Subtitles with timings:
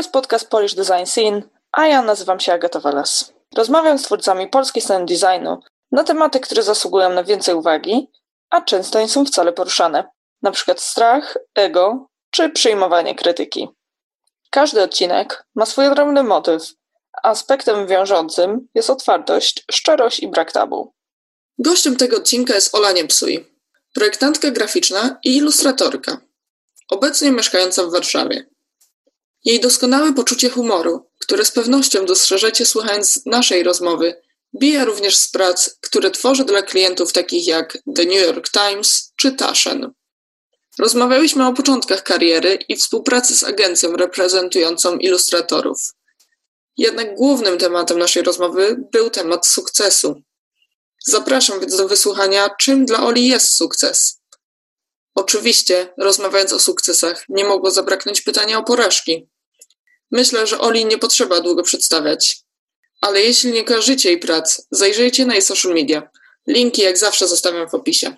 [0.00, 1.42] jest podcast Polish Design Scene,
[1.72, 3.32] a ja nazywam się Agata Walas.
[3.56, 5.60] Rozmawiam z twórcami polskiej sceny designu
[5.92, 8.10] na tematy, które zasługują na więcej uwagi,
[8.50, 10.04] a często nie są wcale poruszane,
[10.52, 13.68] przykład strach, ego czy przyjmowanie krytyki.
[14.50, 16.62] Każdy odcinek ma swój odrębny motyw,
[17.22, 20.92] aspektem wiążącym jest otwartość, szczerość i brak tabu.
[21.58, 23.46] Gościem tego odcinka jest Ola Niepsuj,
[23.94, 26.18] projektantka graficzna i ilustratorka,
[26.88, 28.50] obecnie mieszkająca w Warszawie.
[29.44, 34.22] Jej doskonałe poczucie humoru, które z pewnością dostrzeżecie słuchając naszej rozmowy,
[34.60, 39.32] bije również z prac, które tworzy dla klientów takich jak The New York Times czy
[39.32, 39.92] Taschen.
[40.78, 45.78] Rozmawialiśmy o początkach kariery i współpracy z agencją reprezentującą ilustratorów.
[46.76, 50.22] Jednak głównym tematem naszej rozmowy był temat sukcesu.
[51.06, 54.20] Zapraszam więc do wysłuchania, czym dla Oli jest sukces.
[55.14, 59.29] Oczywiście, rozmawiając o sukcesach, nie mogło zabraknąć pytania o porażki.
[60.10, 62.40] Myślę, że Oli nie potrzeba długo przedstawiać.
[63.00, 66.10] Ale jeśli nie kojarzycie jej prac, zajrzyjcie na jej social media.
[66.46, 68.16] Linki jak zawsze zostawiam w opisie.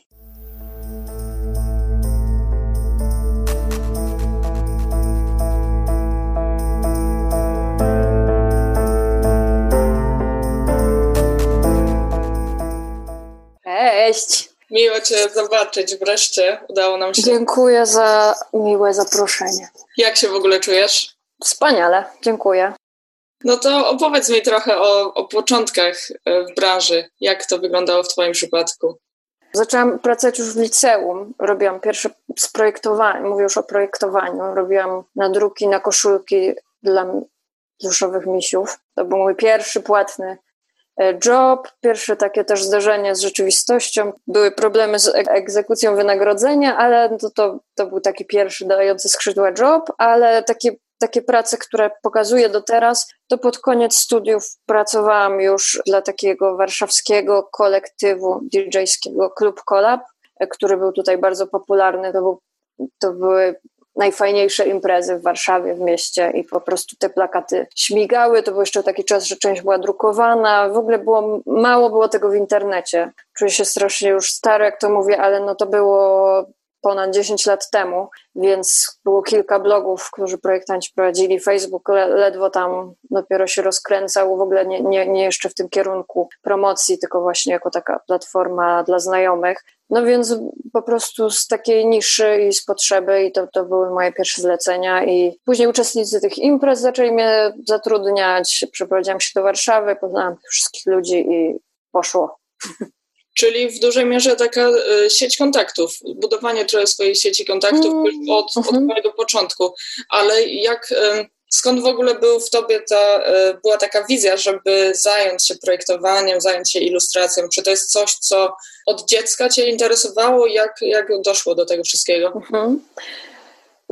[13.65, 14.49] Cześć!
[14.71, 16.61] Miło Cię zobaczyć wreszcie.
[16.69, 17.23] Udało nam się.
[17.23, 19.69] Dziękuję za miłe zaproszenie.
[19.97, 21.22] Jak się w ogóle czujesz?
[21.45, 22.73] Wspaniale, dziękuję.
[23.45, 27.11] No to opowiedz mi trochę o, o początkach e, w branży.
[27.21, 28.99] Jak to wyglądało w Twoim przypadku?
[29.53, 31.35] Zaczęłam pracować już w liceum.
[31.39, 34.55] Robiłam pierwsze sprojektowanie, mówię już o projektowaniu.
[34.55, 37.07] Robiłam nadruki na koszulki dla
[37.81, 38.79] pluszowych misiów.
[38.95, 40.39] To był mój pierwszy płatny
[41.01, 44.13] E, job, pierwsze takie też zderzenie z rzeczywistością.
[44.27, 49.93] Były problemy z egzekucją wynagrodzenia, ale to, to, to był taki pierwszy dający skrzydła job,
[49.99, 50.73] ale takie,
[51.03, 57.49] takie prace, które pokazuję do teraz, to pod koniec studiów pracowałam już dla takiego warszawskiego
[57.53, 60.01] kolektywu DJ-skiego Club Collab,
[60.51, 62.13] który był tutaj bardzo popularny.
[62.13, 62.41] To, był,
[62.99, 63.55] to były
[63.97, 68.43] najfajniejsze imprezy w Warszawie, w mieście i po prostu te plakaty śmigały.
[68.43, 70.69] To był jeszcze taki czas, że część była drukowana.
[70.69, 73.13] W ogóle było, mało było tego w internecie.
[73.39, 76.47] Czuję się strasznie już stary, jak to mówię, ale no to było
[76.83, 81.41] ponad 10 lat temu, więc było kilka blogów, którzy projektanci prowadzili.
[81.41, 86.29] Facebook ledwo tam dopiero się rozkręcał, w ogóle nie, nie, nie jeszcze w tym kierunku
[86.43, 89.65] promocji, tylko właśnie jako taka platforma dla znajomych.
[89.91, 90.35] No więc
[90.73, 95.05] po prostu z takiej niszy i z potrzeby i to, to były moje pierwsze zlecenia
[95.05, 101.27] i później uczestnicy tych imprez zaczęli mnie zatrudniać, przeprowadziłam się do Warszawy, poznałam wszystkich ludzi
[101.31, 101.59] i
[101.93, 102.39] poszło.
[103.35, 108.57] Czyli w dużej mierze taka y, sieć kontaktów, budowanie trochę swojej sieci kontaktów mm, od,
[108.57, 108.87] od uh-huh.
[108.87, 109.75] mojego początku.
[110.09, 110.97] Ale jak, y,
[111.51, 116.41] skąd w ogóle był w tobie ta, y, była taka wizja, żeby zająć się projektowaniem,
[116.41, 117.49] zająć się ilustracją?
[117.49, 118.57] Czy to jest coś, co
[118.87, 120.47] od dziecka cię interesowało?
[120.47, 122.43] Jak, jak doszło do tego wszystkiego?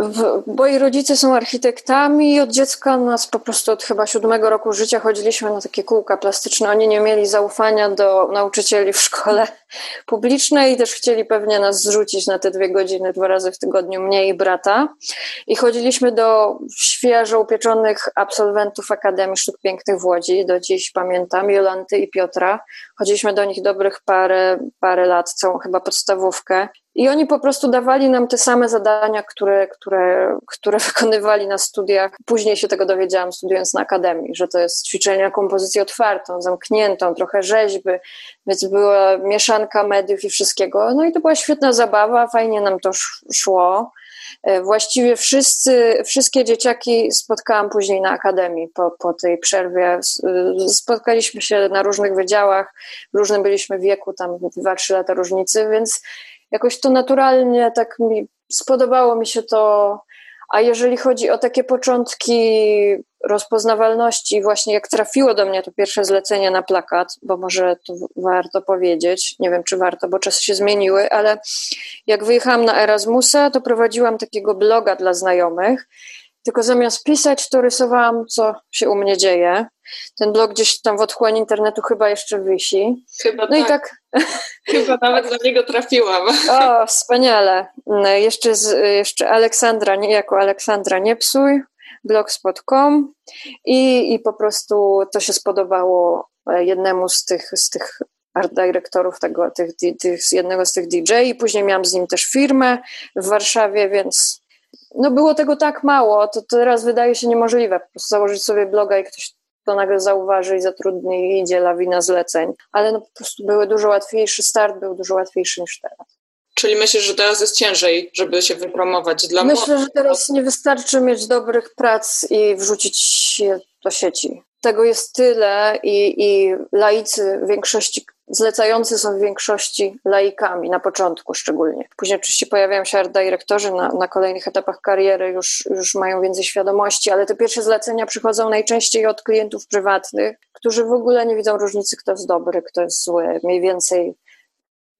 [0.00, 0.42] Uh-huh.
[0.46, 5.00] Moi rodzice są architektami i od dziecka nas po prostu od chyba siódmego roku życia
[5.00, 6.70] chodziliśmy na takie kółka plastyczne.
[6.70, 9.46] Oni nie mieli zaufania do nauczycieli w szkole
[10.06, 14.28] publicznej też chcieli pewnie nas zrzucić na te dwie godziny dwa razy w tygodniu, mnie
[14.28, 14.88] i brata.
[15.46, 20.46] I chodziliśmy do świeżo upieczonych absolwentów Akademii Sztuk Pięknych w Łodzi.
[20.46, 22.60] Do dziś pamiętam Jolanty i Piotra.
[22.96, 26.68] Chodziliśmy do nich dobrych parę, parę lat, całą chyba podstawówkę.
[26.94, 32.16] I oni po prostu dawali nam te same zadania, które, które, które wykonywali na studiach.
[32.26, 37.14] Później się tego dowiedziałam, studiując na akademii, że to jest ćwiczenie na kompozycję otwartą, zamkniętą,
[37.14, 37.90] trochę rzeźby,
[38.46, 39.18] więc była
[39.60, 40.94] mieszanka mediów i wszystkiego.
[40.94, 42.90] No i to była świetna zabawa, fajnie nam to
[43.34, 43.92] szło.
[44.42, 50.00] E, właściwie wszyscy, wszystkie dzieciaki spotkałam później na akademii po, po tej przerwie.
[50.68, 52.74] Spotkaliśmy się na różnych wydziałach,
[53.14, 54.30] w różnym byliśmy wieku, tam
[54.64, 56.02] 2-3 lata różnicy, więc
[56.50, 59.98] jakoś to naturalnie tak mi spodobało mi się to.
[60.52, 62.64] A jeżeli chodzi o takie początki
[63.28, 68.62] rozpoznawalności, właśnie jak trafiło do mnie to pierwsze zlecenie na plakat, bo może to warto
[68.62, 71.38] powiedzieć, nie wiem czy warto, bo czasy się zmieniły, ale
[72.06, 75.86] jak wyjechałam na Erasmusa, to prowadziłam takiego bloga dla znajomych
[76.44, 79.66] tylko zamiast pisać, to rysowałam, co się u mnie dzieje.
[80.18, 83.04] Ten blog gdzieś tam w otchłani internetu chyba jeszcze wisi.
[83.22, 83.58] Chyba no tak.
[83.58, 83.96] i tak.
[84.70, 86.22] Chyba nawet do niego trafiłam.
[86.50, 87.66] O, wspaniale.
[88.16, 91.62] Jeszcze, z, jeszcze Aleksandra, nie jako Aleksandra nie psuj,
[92.04, 93.12] blogspot.com
[93.64, 97.98] i, i po prostu to się spodobało e, jednemu z tych, z tych
[98.34, 102.24] art dyrektorów tego, tych, tych, jednego z tych DJ i później miałam z nim też
[102.24, 102.78] firmę
[103.16, 104.42] w Warszawie, więc
[104.94, 107.80] no było tego tak mało, to teraz wydaje się niemożliwe.
[107.80, 112.00] Po prostu założyć sobie bloga i ktoś to nagle zauważy i zatrudni i idzie lawina
[112.00, 112.52] zleceń.
[112.72, 116.19] Ale no po prostu były dużo łatwiejszy, start był dużo łatwiejszy niż teraz.
[116.60, 121.00] Czyli myślisz, że teraz jest ciężej, żeby się wypromować dla Myślę, że teraz nie wystarczy
[121.00, 124.42] mieć dobrych prac i wrzucić je do sieci.
[124.60, 131.34] Tego jest tyle i, i laicy w większości, zlecający są w większości laikami, na początku
[131.34, 131.88] szczególnie.
[131.96, 136.44] Później oczywiście pojawiają się art dyrektorzy na, na kolejnych etapach kariery, już, już mają więcej
[136.44, 141.58] świadomości, ale te pierwsze zlecenia przychodzą najczęściej od klientów prywatnych, którzy w ogóle nie widzą
[141.58, 143.40] różnicy, kto jest dobry, kto jest zły.
[143.44, 144.14] Mniej więcej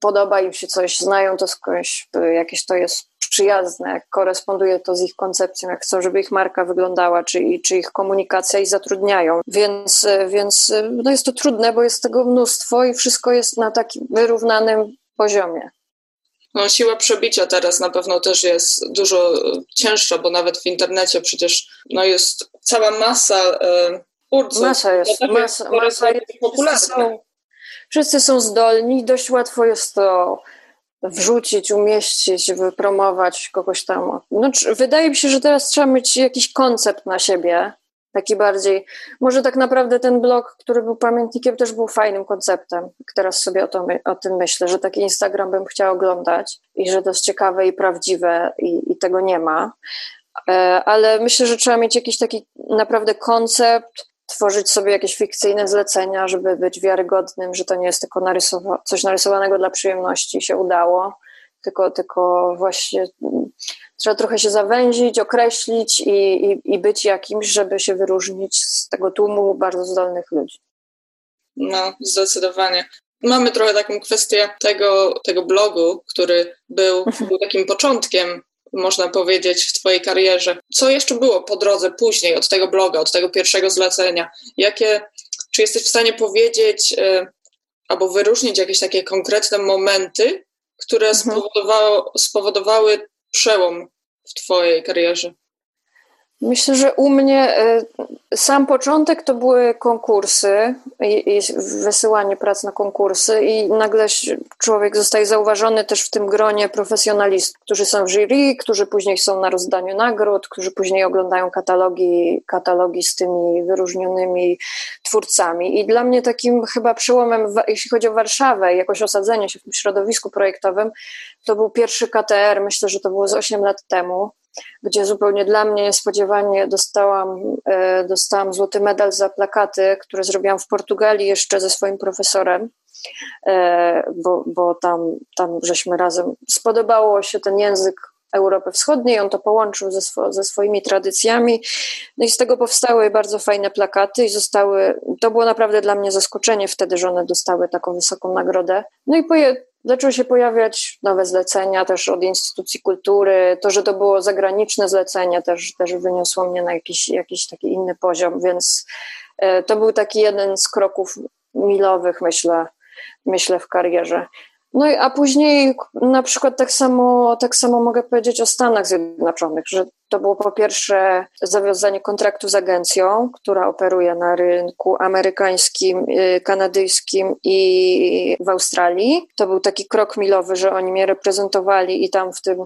[0.01, 5.17] podoba im się coś, znają to skądś, jakieś to jest przyjazne, koresponduje to z ich
[5.17, 9.41] koncepcją, jak chcą, żeby ich marka wyglądała, czy, czy ich komunikacja i zatrudniają.
[9.47, 14.07] Więc, więc no jest to trudne, bo jest tego mnóstwo i wszystko jest na takim
[14.11, 15.71] wyrównanym poziomie.
[16.55, 19.33] No, siła przebicia teraz na pewno też jest dużo
[19.75, 23.59] cięższa, bo nawet w internecie przecież no, jest cała masa
[24.31, 24.63] urców.
[24.63, 27.19] Masa jest, masa, masa jest popularna.
[27.91, 30.43] Wszyscy są zdolni, dość łatwo jest to
[31.03, 34.21] wrzucić, umieścić, wypromować kogoś tam.
[34.31, 37.73] No, wydaje mi się, że teraz trzeba mieć jakiś koncept na siebie,
[38.13, 38.87] taki bardziej.
[39.21, 42.89] Może tak naprawdę ten blog, który był pamiętnikiem, też był fajnym konceptem.
[43.15, 47.03] Teraz sobie o, to, o tym myślę, że taki Instagram bym chciała oglądać i że
[47.03, 49.73] to jest ciekawe i prawdziwe i, i tego nie ma.
[50.49, 50.53] E,
[50.85, 56.57] ale myślę, że trzeba mieć jakiś taki naprawdę koncept, tworzyć sobie jakieś fikcyjne zlecenia, żeby
[56.57, 61.15] być wiarygodnym, że to nie jest tylko narysowa- coś narysowanego dla przyjemności się udało,
[61.63, 63.51] tylko, tylko właśnie mm,
[63.97, 66.11] trzeba trochę się zawęzić, określić i,
[66.51, 70.59] i, i być jakimś, żeby się wyróżnić z tego tłumu bardzo zdolnych ludzi.
[71.57, 72.89] No, zdecydowanie.
[73.23, 79.73] Mamy trochę taką kwestię tego, tego blogu, który był, był takim początkiem można powiedzieć, w
[79.73, 80.57] Twojej karierze.
[80.75, 84.31] Co jeszcze było po drodze później od tego bloga, od tego pierwszego zlecenia?
[84.57, 85.01] Jakie,
[85.51, 87.27] czy jesteś w stanie powiedzieć y,
[87.89, 90.45] albo wyróżnić jakieś takie konkretne momenty,
[90.77, 91.25] które mhm.
[91.25, 93.89] spowodowały, spowodowały przełom
[94.29, 95.33] w Twojej karierze?
[96.43, 97.83] Myślę, że u mnie e,
[98.35, 104.07] sam początek to były konkursy i, i wysyłanie prac na konkursy i nagle
[104.59, 109.41] człowiek zostaje zauważony też w tym gronie profesjonalistów, którzy są w jury, którzy później są
[109.41, 114.59] na rozdaniu nagród, którzy później oglądają katalogi, katalogi z tymi wyróżnionymi
[115.03, 115.81] twórcami.
[115.81, 119.73] I dla mnie takim chyba przełomem, jeśli chodzi o Warszawę jakoś osadzenie się w tym
[119.73, 120.91] środowisku projektowym,
[121.45, 124.31] to był pierwszy KTR, myślę, że to było z 8 lat temu
[124.83, 130.67] gdzie zupełnie dla mnie niespodziewanie dostałam, e, dostałam złoty medal za plakaty, które zrobiłam w
[130.67, 132.69] Portugalii jeszcze ze swoim profesorem,
[133.47, 135.01] e, bo, bo tam,
[135.37, 138.01] tam żeśmy razem, spodobało się ten język
[138.33, 141.63] Europy Wschodniej, on to połączył ze, swo, ze swoimi tradycjami.
[142.19, 146.13] No i z tego powstały bardzo fajne plakaty i zostały, to było naprawdę dla mnie
[146.13, 148.85] zaskoczenie wtedy, że one dostały taką wysoką nagrodę.
[149.07, 153.59] No i poje, Zaczęły się pojawiać nowe zlecenia też od instytucji kultury.
[153.63, 157.95] To, że to było zagraniczne zlecenie, też, też wyniosło mnie na jakiś, jakiś taki inny
[157.95, 158.87] poziom, więc
[159.39, 161.15] e, to był taki jeden z kroków
[161.55, 162.67] milowych, myślę,
[163.27, 164.27] myślę w karierze.
[164.75, 169.65] No i a później na przykład tak samo, tak samo mogę powiedzieć o Stanach Zjednoczonych,
[169.69, 176.41] że to było po pierwsze zawiązanie kontraktu z agencją, która operuje na rynku amerykańskim, y,
[176.41, 179.29] kanadyjskim i w Australii.
[179.37, 182.65] To był taki krok milowy, że oni mnie reprezentowali i tam w tym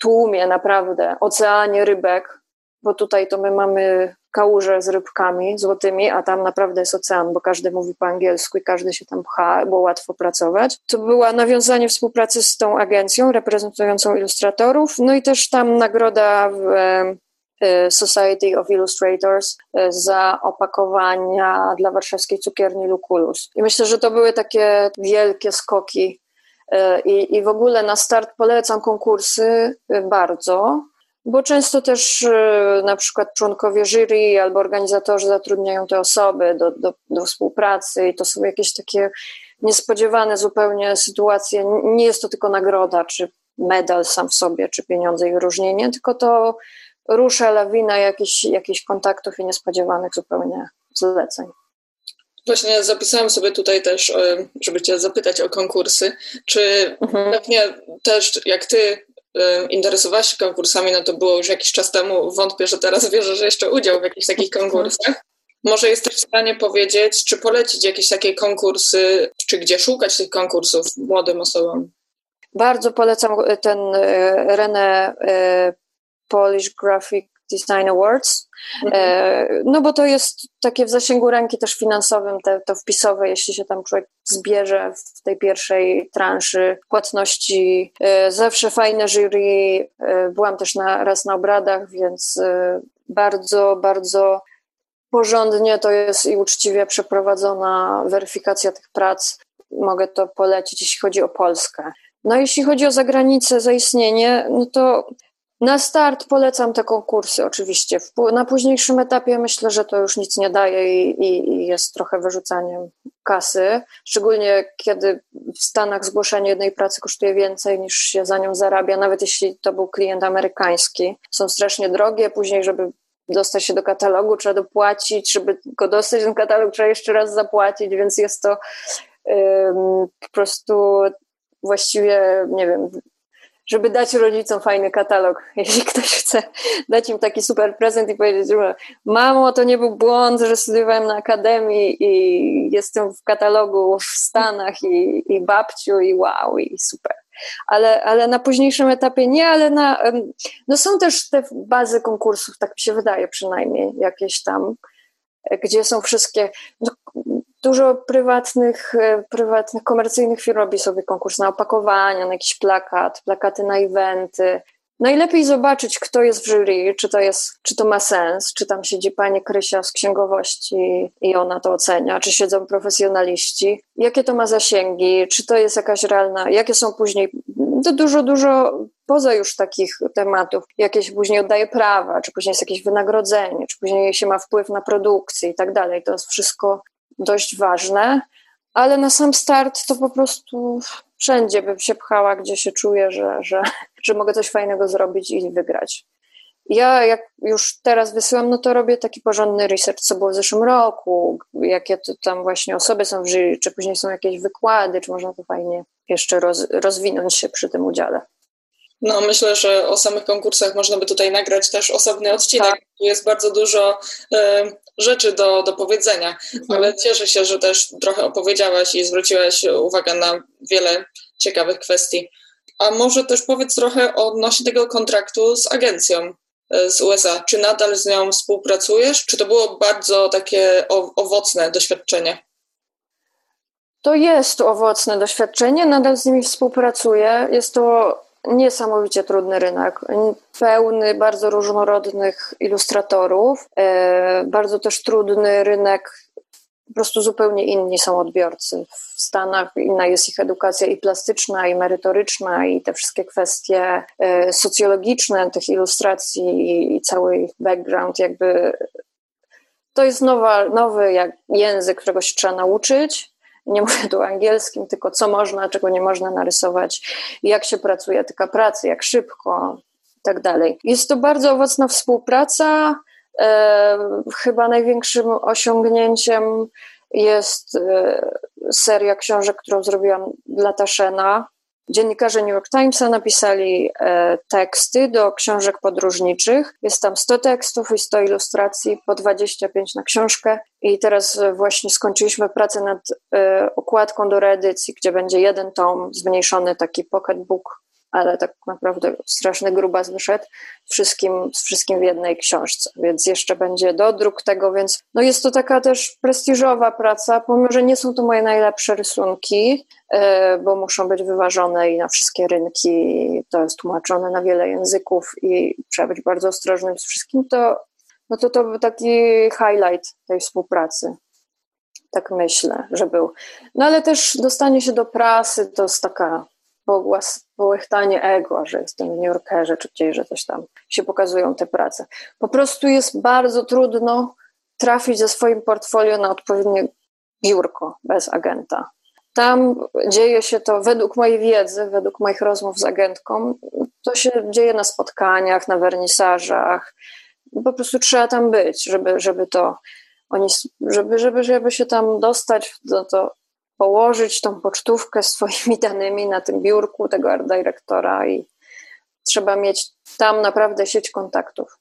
[0.00, 2.40] tłumie naprawdę, oceanie rybek,
[2.82, 7.40] bo tutaj to my mamy kałuże z rybkami złotymi, a tam naprawdę jest ocean, bo
[7.40, 10.78] każdy mówi po angielsku i każdy się tam pcha, było łatwo pracować.
[10.86, 16.66] To była nawiązanie współpracy z tą agencją reprezentującą ilustratorów, no i też tam nagroda w
[17.60, 23.50] e, Society of Illustrators e, za opakowania dla warszawskiej cukierni Lukulus.
[23.54, 26.20] I myślę, że to były takie wielkie skoki
[26.72, 30.84] e, i, i w ogóle na start polecam konkursy bardzo,
[31.24, 36.94] bo często też e, na przykład członkowie jury albo organizatorzy zatrudniają te osoby do, do,
[37.10, 39.10] do współpracy i to są jakieś takie
[39.62, 41.64] niespodziewane zupełnie sytuacje.
[41.84, 46.14] Nie jest to tylko nagroda, czy medal sam w sobie, czy pieniądze i wyróżnienie, tylko
[46.14, 46.56] to
[47.08, 51.46] rusza lawina jakichś, jakichś kontaktów i niespodziewanych zupełnie zleceń.
[52.46, 56.12] Właśnie zapisałam sobie tutaj też, e, żeby Cię zapytać o konkursy.
[56.46, 57.32] Czy mhm.
[57.32, 59.06] pewnie też jak Ty
[59.70, 62.32] interesowałaś się konkursami, no to było już jakiś czas temu.
[62.32, 65.24] Wątpię, że teraz bierzesz jeszcze udział w jakichś takich konkursach.
[65.64, 70.86] Może jesteś w stanie powiedzieć, czy polecić jakieś takie konkursy, czy gdzie szukać tych konkursów
[70.96, 71.90] młodym osobom?
[72.54, 75.74] Bardzo polecam ten e, René e,
[76.28, 78.48] Polish Graphic Design Awards.
[78.84, 79.02] Mhm.
[79.04, 83.54] E, no bo to jest takie w zasięgu ręki też finansowym, te, to wpisowe, jeśli
[83.54, 87.92] się tam człowiek zbierze w tej pierwszej transzy płatności.
[88.00, 89.88] E, zawsze fajne jury.
[89.98, 92.40] E, byłam też na, raz na obradach, więc
[93.08, 94.42] bardzo, bardzo
[95.10, 99.38] porządnie to jest i uczciwie przeprowadzona weryfikacja tych prac.
[99.70, 101.92] Mogę to polecić, jeśli chodzi o Polskę.
[102.24, 105.08] No jeśli chodzi o zagranicę, zaistnienie, no to
[105.60, 107.98] na start polecam te konkursy oczywiście.
[108.32, 112.20] Na późniejszym etapie myślę, że to już nic nie daje i, i, i, jest trochę
[112.20, 112.90] wyrzucaniem
[113.22, 113.80] kasy.
[114.04, 119.20] Szczególnie kiedy w Stanach zgłoszenie jednej pracy kosztuje więcej niż się za nią zarabia, nawet
[119.20, 121.16] jeśli to był klient amerykański.
[121.30, 122.90] Są strasznie drogie, później, żeby
[123.28, 127.90] dostać się do katalogu, trzeba dopłacić, żeby go dostać do katalogu, trzeba jeszcze raz zapłacić,
[127.90, 128.56] więc jest to
[130.20, 131.00] po prostu
[131.62, 132.90] właściwie, nie wiem,
[133.70, 135.42] żeby dać rodzicom fajny katalog.
[135.56, 136.42] Jeśli ktoś chce
[136.88, 138.74] dać im taki super prezent i powiedzieć, że
[139.04, 144.82] mamo, to nie był błąd, że studiowałem na akademii i jestem w katalogu w Stanach
[144.82, 147.16] i, i babciu i wow, i super.
[147.66, 150.02] Ale, ale na późniejszym etapie nie, ale na,
[150.68, 154.74] no są też te bazy konkursów, tak mi się wydaje przynajmniej, jakieś tam,
[155.62, 156.50] gdzie są wszystkie,
[156.80, 156.90] no,
[157.62, 163.62] dużo prywatnych, e, prywatnych, komercyjnych firm robi sobie konkurs na opakowania, na jakiś plakat, plakaty
[163.62, 164.60] na eventy.
[165.00, 168.84] Najlepiej zobaczyć, kto jest w jury, czy to, jest, czy to ma sens, czy tam
[168.84, 174.46] siedzi pani Krysia z księgowości i ona to ocenia, czy siedzą profesjonaliści, jakie to ma
[174.46, 177.32] zasięgi, czy to jest jakaś realna, jakie są później,
[177.84, 182.82] to dużo, dużo poza już takich tematów, jakieś później oddaje prawa, czy później jest jakieś
[182.82, 186.02] wynagrodzenie, czy później się ma wpływ na produkcję i tak dalej.
[186.02, 186.82] To jest wszystko
[187.20, 188.20] dość ważne,
[188.74, 190.80] ale na sam start to po prostu
[191.16, 193.62] wszędzie bym się pchała, gdzie się czuję, że, że,
[194.04, 196.06] że mogę coś fajnego zrobić i wygrać.
[196.66, 200.62] Ja jak już teraz wysyłam, no to robię taki porządny research, co było w zeszłym
[200.62, 205.10] roku, jakie to tam właśnie osoby są w jury, czy później są jakieś wykłady, czy
[205.10, 208.20] można to fajnie jeszcze roz, rozwinąć się przy tym udziale.
[209.02, 212.70] No, myślę, że o samych konkursach można by tutaj nagrać też osobny odcinek.
[212.70, 212.80] Tak.
[212.98, 213.98] Tu jest bardzo dużo
[214.34, 214.36] y,
[214.98, 216.64] rzeczy do, do powiedzenia, mhm.
[216.70, 221.04] ale cieszę się, że też trochę opowiedziałaś i zwróciłaś uwagę na wiele
[221.38, 222.30] ciekawych kwestii.
[222.78, 226.34] A może też powiedz trochę odnośnie tego kontraktu z agencją
[226.70, 227.44] e, z USA.
[227.48, 229.26] Czy nadal z nią współpracujesz?
[229.26, 230.84] Czy to było bardzo takie
[231.16, 232.38] owocne doświadczenie?
[234.02, 237.48] To jest owocne doświadczenie, nadal z nimi współpracuję.
[237.52, 240.00] Jest to niesamowicie trudny rynek,
[240.58, 246.10] pełny bardzo różnorodnych ilustratorów, e, bardzo też trudny rynek,
[246.88, 248.84] po prostu zupełnie inni są odbiorcy.
[248.90, 254.52] W Stanach inna jest ich edukacja i plastyczna, i merytoryczna, i te wszystkie kwestie e,
[254.52, 258.72] socjologiczne tych ilustracji i cały background jakby
[259.92, 263.29] to jest nowa, nowy jak język, którego się trzeba nauczyć
[263.70, 268.46] nie mówię tu angielskim, tylko co można, czego nie można narysować, jak się pracuje, etyka
[268.46, 269.78] pracy, jak szybko
[270.16, 270.78] i tak dalej.
[270.84, 273.00] Jest to bardzo owocna współpraca.
[273.40, 273.98] E,
[274.36, 276.66] chyba największym osiągnięciem
[277.14, 278.30] jest e,
[278.72, 281.46] seria książek, którą zrobiłam dla Taszena,
[281.90, 286.74] Dziennikarze New York Timesa napisali e, teksty do książek podróżniczych.
[286.82, 290.58] Jest tam 100 tekstów i 100 ilustracji, po 25 na książkę.
[290.82, 292.98] I teraz właśnie skończyliśmy pracę nad
[293.34, 297.79] e, okładką do reedycji, gdzie będzie jeden tom, zmniejszony taki pocketbook
[298.12, 300.44] ale tak naprawdę straszny grubas wyszedł
[300.90, 305.50] wszystkim, z wszystkim w jednej książce, więc jeszcze będzie dodruk tego, więc no jest to
[305.50, 311.08] taka też prestiżowa praca, pomimo, że nie są to moje najlepsze rysunki, e, bo muszą
[311.08, 316.22] być wyważone i na wszystkie rynki, to jest tłumaczone na wiele języków i trzeba być
[316.22, 317.90] bardzo ostrożnym z wszystkim, to
[318.30, 319.08] no to to był taki
[319.50, 321.16] highlight tej współpracy.
[322.10, 323.32] Tak myślę, że był.
[323.74, 326.46] No ale też dostanie się do prasy to jest taka
[326.90, 331.54] pogłas, połechtanie ego, że jestem w New Yorkerze czy gdzieś, że coś tam się pokazują
[331.54, 332.06] te prace.
[332.38, 334.34] Po prostu jest bardzo trudno
[334.76, 336.88] trafić ze swoim portfolio na odpowiednie
[337.44, 338.90] biurko bez agenta.
[339.34, 343.54] Tam dzieje się to, według mojej wiedzy, według moich rozmów z agentką,
[344.04, 346.94] to się dzieje na spotkaniach, na wernisażach.
[347.64, 349.76] Po prostu trzeba tam być, żeby, żeby to
[350.30, 350.48] oni,
[350.80, 353.32] żeby, żeby, żeby się tam dostać, to, to
[353.80, 358.46] położyć tą pocztówkę swoimi danymi na tym biurku tego art dyrektora i
[359.28, 361.78] trzeba mieć tam naprawdę sieć kontaktów.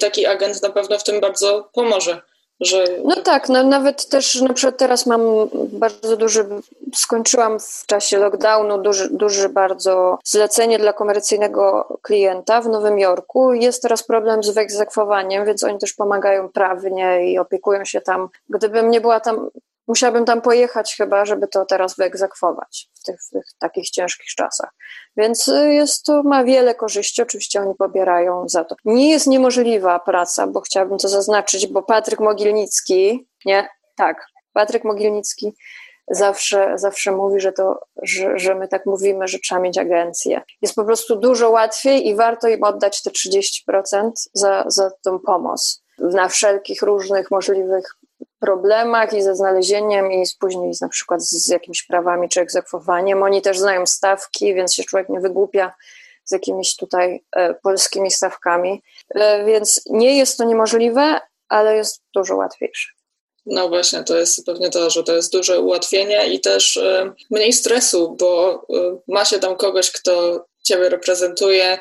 [0.00, 2.22] Taki agent na pewno w tym bardzo pomoże,
[2.60, 2.84] Że...
[3.04, 5.20] No tak, no, nawet też na przykład teraz mam
[5.52, 6.46] bardzo duży,
[6.94, 13.52] skończyłam w czasie lockdownu duży, duży bardzo zlecenie dla komercyjnego klienta w Nowym Jorku.
[13.52, 18.28] Jest teraz problem z wyegzekwowaniem, więc oni też pomagają prawnie i opiekują się tam.
[18.48, 19.50] Gdybym nie była tam
[19.88, 24.70] musiałabym tam pojechać chyba, żeby to teraz wyegzekwować w tych, w tych, takich ciężkich czasach.
[25.16, 28.74] Więc y, jest to, ma wiele korzyści, oczywiście oni pobierają za to.
[28.84, 35.54] Nie jest niemożliwa praca, bo chciałabym to zaznaczyć, bo Patryk Mogilnicki, nie, tak, Patryk Mogilnicki
[36.10, 40.42] zawsze, zawsze mówi, że, to, że, że my tak mówimy, że trzeba mieć agencję.
[40.62, 45.82] Jest po prostu dużo łatwiej i warto im oddać te 30% za, za tą pomoc
[45.98, 47.96] na wszelkich różnych możliwych
[48.42, 53.22] problemach i ze znalezieniem i później na przykład z jakimiś prawami czy egzekwowaniem.
[53.22, 55.74] Oni też znają stawki, więc się człowiek nie wygłupia
[56.24, 58.82] z jakimiś tutaj e, polskimi stawkami.
[59.14, 62.88] E, więc nie jest to niemożliwe, ale jest dużo łatwiejsze.
[63.46, 67.52] No właśnie, to jest pewnie to, że to jest duże ułatwienie i też e, mniej
[67.52, 68.62] stresu, bo
[69.08, 71.78] ma się tam kogoś, kto ciebie reprezentuje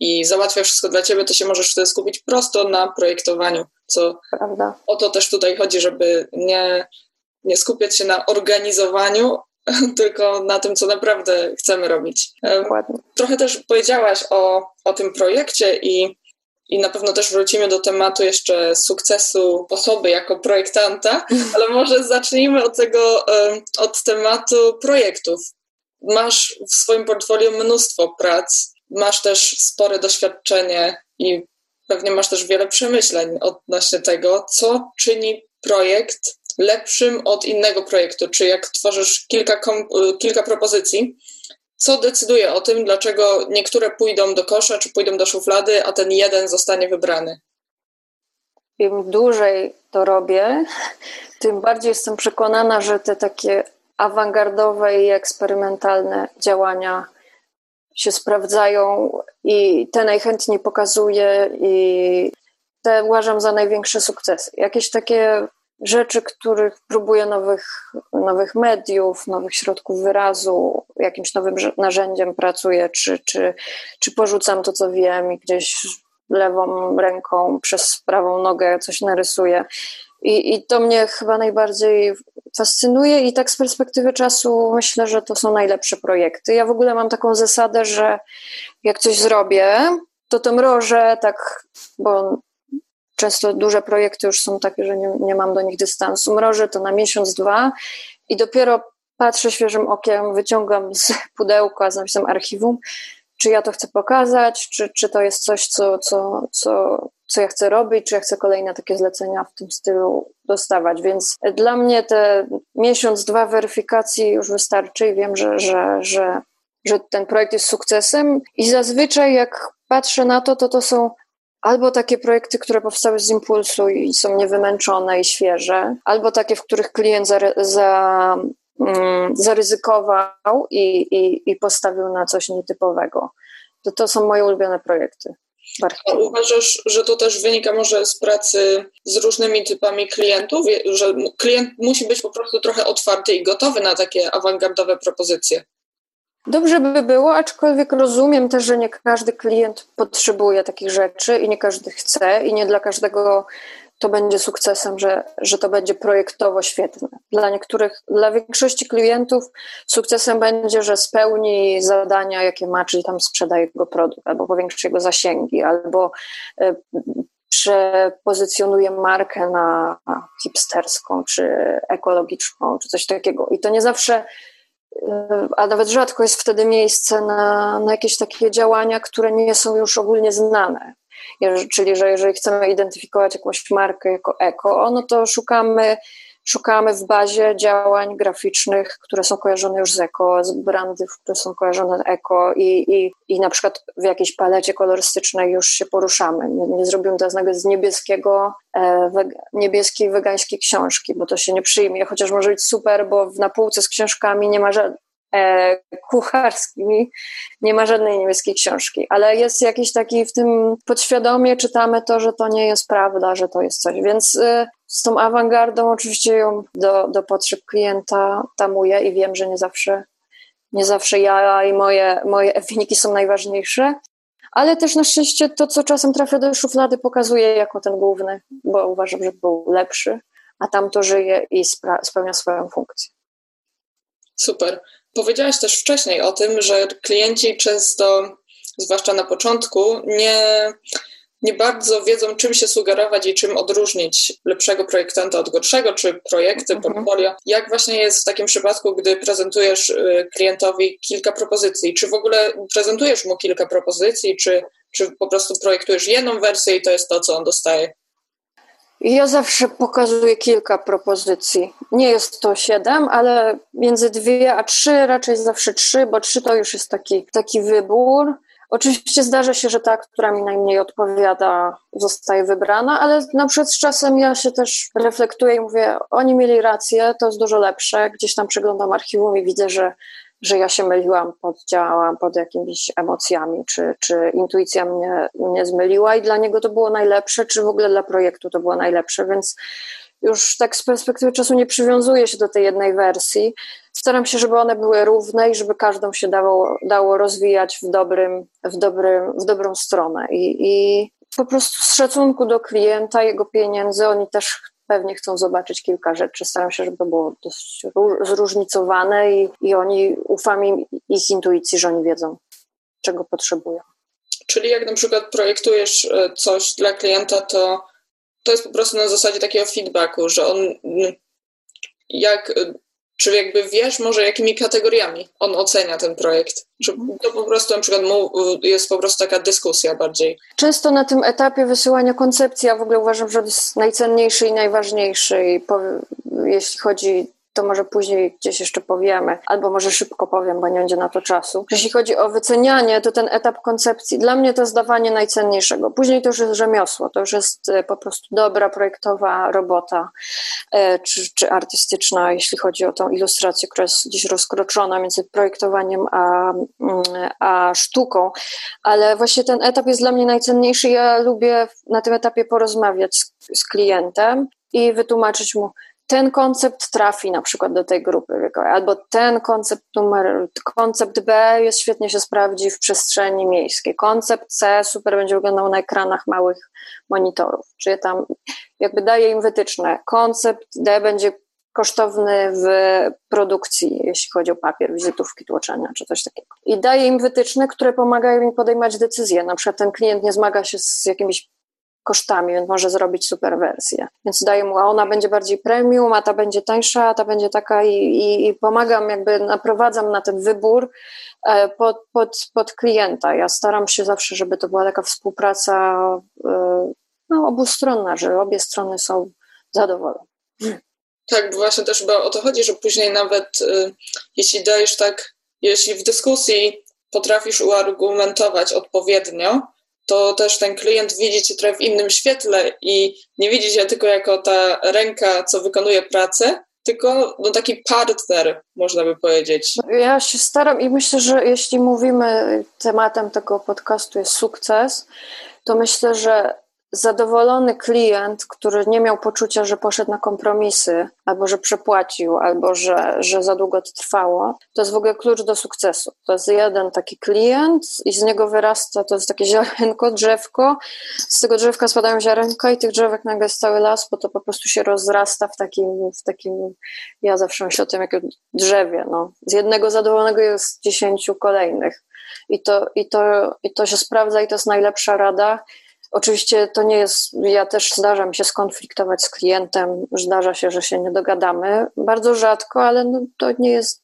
[0.00, 4.74] i załatwia wszystko dla ciebie, to się możesz wtedy skupić prosto na projektowaniu, co Prawda.
[4.86, 6.86] o to też tutaj chodzi, żeby nie,
[7.44, 9.38] nie skupiać się na organizowaniu,
[9.96, 12.32] tylko na tym, co naprawdę chcemy robić.
[12.42, 12.96] Dokładnie.
[13.14, 16.18] Trochę też powiedziałaś o, o tym projekcie i,
[16.68, 22.64] i na pewno też wrócimy do tematu jeszcze sukcesu osoby jako projektanta, ale może zacznijmy
[22.64, 23.26] od tego,
[23.78, 25.40] od tematu projektów
[26.02, 31.42] masz w swoim portfolio mnóstwo prac, masz też spore doświadczenie i
[31.88, 38.46] pewnie masz też wiele przemyśleń odnośnie tego, co czyni projekt lepszym od innego projektu, czy
[38.46, 39.60] jak tworzysz kilka,
[40.18, 41.16] kilka propozycji,
[41.76, 46.12] co decyduje o tym, dlaczego niektóre pójdą do kosza, czy pójdą do szuflady, a ten
[46.12, 47.40] jeden zostanie wybrany?
[48.78, 50.64] Im dłużej to robię,
[51.40, 53.64] tym bardziej jestem przekonana, że te takie
[53.96, 57.04] awangardowe i eksperymentalne działania
[57.96, 59.10] się sprawdzają
[59.44, 62.32] i te najchętniej pokazuję i
[62.82, 64.50] te uważam za największe sukcesy.
[64.56, 65.48] Jakieś takie
[65.80, 73.54] rzeczy, których próbuję nowych, nowych mediów, nowych środków wyrazu, jakimś nowym narzędziem pracuję, czy, czy,
[74.00, 75.86] czy porzucam to, co wiem i gdzieś
[76.30, 79.64] lewą ręką przez prawą nogę coś narysuję.
[80.22, 82.14] I, I to mnie chyba najbardziej
[82.56, 86.54] fascynuje i tak z perspektywy czasu myślę, że to są najlepsze projekty.
[86.54, 88.18] Ja w ogóle mam taką zasadę, że
[88.84, 89.78] jak coś zrobię,
[90.28, 91.66] to to mrożę tak,
[91.98, 92.38] bo
[93.16, 96.34] często duże projekty już są takie, że nie, nie mam do nich dystansu.
[96.34, 97.72] Mrożę to na miesiąc, dwa
[98.28, 98.80] i dopiero
[99.16, 102.78] patrzę świeżym okiem, wyciągam z pudełka z archiwum,
[103.36, 107.48] czy ja to chcę pokazać, czy, czy to jest coś, co, co, co, co ja
[107.48, 111.02] chcę robić, czy ja chcę kolejne takie zlecenia w tym stylu dostawać.
[111.02, 116.42] Więc dla mnie te miesiąc, dwa weryfikacji już wystarczy i wiem, że, że, że,
[116.84, 118.40] że ten projekt jest sukcesem.
[118.56, 121.10] I zazwyczaj, jak patrzę na to, to to są
[121.62, 126.62] albo takie projekty, które powstały z impulsu i są niewymęczone i świeże, albo takie, w
[126.62, 128.36] których klient za, za
[129.34, 133.30] zaryzykował i, i, i postawił na coś nietypowego.
[133.82, 135.34] To, to są moje ulubione projekty.
[136.06, 141.70] A uważasz, że to też wynika może z pracy z różnymi typami klientów, że klient
[141.78, 145.64] musi być po prostu trochę otwarty i gotowy na takie awangardowe propozycje?
[146.46, 151.58] Dobrze by było, aczkolwiek rozumiem też, że nie każdy klient potrzebuje takich rzeczy i nie
[151.58, 153.46] każdy chce i nie dla każdego
[153.98, 157.08] to będzie sukcesem, że, że to będzie projektowo świetne.
[157.32, 159.44] Dla niektórych, dla większości klientów
[159.86, 165.00] sukcesem będzie, że spełni zadania, jakie ma, czyli tam sprzeda jego produkt, albo powiększy jego
[165.00, 166.10] zasięgi, albo
[166.60, 166.74] e,
[167.48, 169.96] przepozycjonuje markę na
[170.42, 171.48] hipsterską, czy
[171.88, 173.48] ekologiczną, czy coś takiego.
[173.50, 174.24] I to nie zawsze
[175.08, 179.76] e, a nawet rzadko jest wtedy miejsce na, na jakieś takie działania, które nie są
[179.76, 180.94] już ogólnie znane.
[181.72, 185.96] Czyli, że jeżeli chcemy identyfikować jakąś markę jako eko, no to szukamy,
[186.44, 191.54] szukamy w bazie działań graficznych, które są kojarzone już z eko, z brandów, które są
[191.54, 196.48] kojarzone z eko i, i, i na przykład w jakiejś palecie kolorystycznej już się poruszamy.
[196.48, 199.10] Nie, nie zrobimy teraz nagle z niebieskiego, e,
[199.52, 203.82] niebieskiej wegańskiej książki, bo to się nie przyjmie, chociaż może być super, bo na półce
[203.82, 204.72] z książkami nie ma
[206.10, 207.10] kucharskimi,
[207.60, 212.32] nie ma żadnej niemieckiej książki, ale jest jakiś taki w tym podświadomie czytamy to, że
[212.32, 216.64] to nie jest prawda, że to jest coś, więc y, z tą awangardą oczywiście ją
[216.74, 220.04] do, do potrzeb klienta tamuję i wiem, że nie zawsze,
[220.72, 223.94] nie zawsze ja i moje, moje wyniki są najważniejsze,
[224.52, 228.86] ale też na szczęście to, co czasem trafia do szuflady, pokazuje jako ten główny, bo
[228.86, 230.20] uważam, że był lepszy,
[230.58, 231.64] a tam to żyje i
[232.02, 233.10] spełnia swoją funkcję.
[234.36, 234.80] Super.
[235.16, 238.36] Powiedziałaś też wcześniej o tym, że klienci często,
[238.78, 240.72] zwłaszcza na początku, nie,
[241.42, 246.74] nie bardzo wiedzą, czym się sugerować i czym odróżnić lepszego projektanta od gorszego, czy projekty,
[246.74, 246.94] mhm.
[246.94, 247.34] portfolio.
[247.46, 251.94] Jak właśnie jest w takim przypadku, gdy prezentujesz y, klientowi kilka propozycji?
[251.94, 254.62] Czy w ogóle prezentujesz mu kilka propozycji, czy,
[254.94, 257.92] czy po prostu projektujesz jedną wersję i to jest to, co on dostaje?
[259.08, 261.74] Ja zawsze pokazuję kilka propozycji.
[261.92, 266.54] Nie jest to siedem, ale między dwie a trzy, raczej zawsze trzy, bo trzy to
[266.54, 268.34] już jest taki, taki wybór.
[268.70, 273.78] Oczywiście zdarza się, że ta, która mi najmniej odpowiada, zostaje wybrana, ale na przykład z
[273.78, 278.10] czasem ja się też reflektuję i mówię, oni mieli rację, to jest dużo lepsze.
[278.10, 279.92] Gdzieś tam przeglądam archiwum i widzę, że,
[280.42, 286.22] że ja się myliłam, poddziałałam pod jakimiś emocjami, czy, czy intuicja mnie, mnie zmyliła i
[286.22, 289.56] dla niego to było najlepsze, czy w ogóle dla projektu to było najlepsze, więc
[290.22, 293.54] już tak z perspektywy czasu nie przywiązuję się do tej jednej wersji.
[293.92, 298.46] Staram się, żeby one były równe i żeby każdą się dało, dało rozwijać w, dobrym,
[298.64, 300.26] w, dobrym, w dobrą stronę.
[300.30, 305.82] I, I po prostu z szacunku do klienta, jego pieniędzy, oni też pewnie chcą zobaczyć
[305.82, 306.44] kilka rzeczy.
[306.44, 307.86] Staram się, żeby było dość
[308.20, 312.36] zróżnicowane i, i oni ufam im, ich intuicji, że oni wiedzą,
[313.02, 313.80] czego potrzebują.
[314.46, 317.86] Czyli jak na przykład projektujesz e, coś dla klienta, to
[318.46, 320.74] to jest po prostu na zasadzie takiego feedbacku, że on
[322.08, 322.54] jak,
[323.16, 326.66] czy jakby wiesz może jakimi kategoriami on ocenia ten projekt?
[326.84, 328.02] Czy to po prostu na przykład
[328.62, 330.38] jest po prostu taka dyskusja bardziej?
[330.56, 334.52] Często na tym etapie wysyłania koncepcji, ja w ogóle uważam, że to jest najcenniejszy i
[334.52, 335.60] najważniejszy,
[336.44, 340.96] jeśli chodzi to może później gdzieś jeszcze powiemy, albo może szybko powiem, bo nie będzie
[340.96, 341.66] na to czasu.
[341.70, 345.90] Jeśli chodzi o wycenianie, to ten etap koncepcji, dla mnie to jest dawanie najcenniejszego.
[345.90, 350.08] Później to już jest rzemiosło, to już jest e, po prostu dobra projektowa robota,
[350.72, 356.06] e, czy, czy artystyczna, jeśli chodzi o tą ilustrację, która jest gdzieś rozkroczona między projektowaniem
[356.12, 357.02] a, mm,
[357.40, 358.30] a sztuką,
[358.82, 360.88] ale właśnie ten etap jest dla mnie najcenniejszy.
[360.88, 365.70] Ja lubię na tym etapie porozmawiać z, z klientem i wytłumaczyć mu,
[366.06, 371.58] ten koncept trafi na przykład do tej grupy wiekowej, albo ten koncept numer, koncept B
[371.60, 376.70] jest świetnie się sprawdzi w przestrzeni miejskiej, koncept C super będzie wyglądał na ekranach małych
[377.10, 378.26] monitorów, czyli tam
[378.80, 381.32] jakby daje im wytyczne, koncept D będzie
[381.72, 382.66] kosztowny w
[383.28, 386.46] produkcji, jeśli chodzi o papier, wizytówki, tłoczenia czy coś takiego.
[386.66, 389.44] I daje im wytyczne, które pomagają im podejmować decyzje.
[389.44, 391.50] Na przykład ten klient nie zmaga się z jakimiś
[392.06, 394.06] kosztami, więc może zrobić super wersję.
[394.24, 397.48] Więc daję mu, a ona będzie bardziej premium, a ta będzie tańsza, a ta będzie
[397.48, 400.90] taka i, i, i pomagam, jakby naprowadzam na ten wybór
[401.46, 403.34] e, pod, pod, pod klienta.
[403.34, 405.98] Ja staram się zawsze, żeby to była taka współpraca
[406.44, 406.92] e,
[407.30, 409.30] no, obustronna, że obie strony są
[409.70, 410.26] zadowolone.
[411.30, 413.94] Tak, bo właśnie też chyba o to chodzi, że później nawet y,
[414.36, 419.62] jeśli dajesz tak, jeśli w dyskusji potrafisz uargumentować odpowiednio,
[420.06, 424.06] to też ten klient widzi cię trochę w innym świetle i nie widzi cię tylko
[424.06, 429.74] jako ta ręka, co wykonuje pracę, tylko no, taki partner, można by powiedzieć.
[429.90, 435.06] Ja się staram i myślę, że jeśli mówimy, tematem tego podcastu jest sukces,
[435.64, 436.54] to myślę, że
[436.92, 443.16] zadowolony klient, który nie miał poczucia, że poszedł na kompromisy, albo że przepłacił, albo że,
[443.18, 446.12] że za długo to trwało, to jest w ogóle klucz do sukcesu.
[446.26, 450.76] To jest jeden taki klient i z niego wyrasta, to jest takie ziarenko, drzewko,
[451.28, 454.40] z tego drzewka spadają ziarenka i tych drzewek nagle jest cały las, bo to po
[454.40, 456.74] prostu się rozrasta w takim, w takim
[457.22, 458.10] ja zawsze myślę o tym jak
[458.54, 459.32] drzewie, no.
[459.46, 462.02] Z jednego zadowolonego jest dziesięciu kolejnych.
[462.48, 465.64] I to, i, to, I to się sprawdza i to jest najlepsza rada.
[466.16, 470.82] Oczywiście to nie jest, ja też zdarza mi się skonfliktować z klientem, zdarza się, że
[470.82, 474.02] się nie dogadamy, bardzo rzadko, ale no, to nie jest,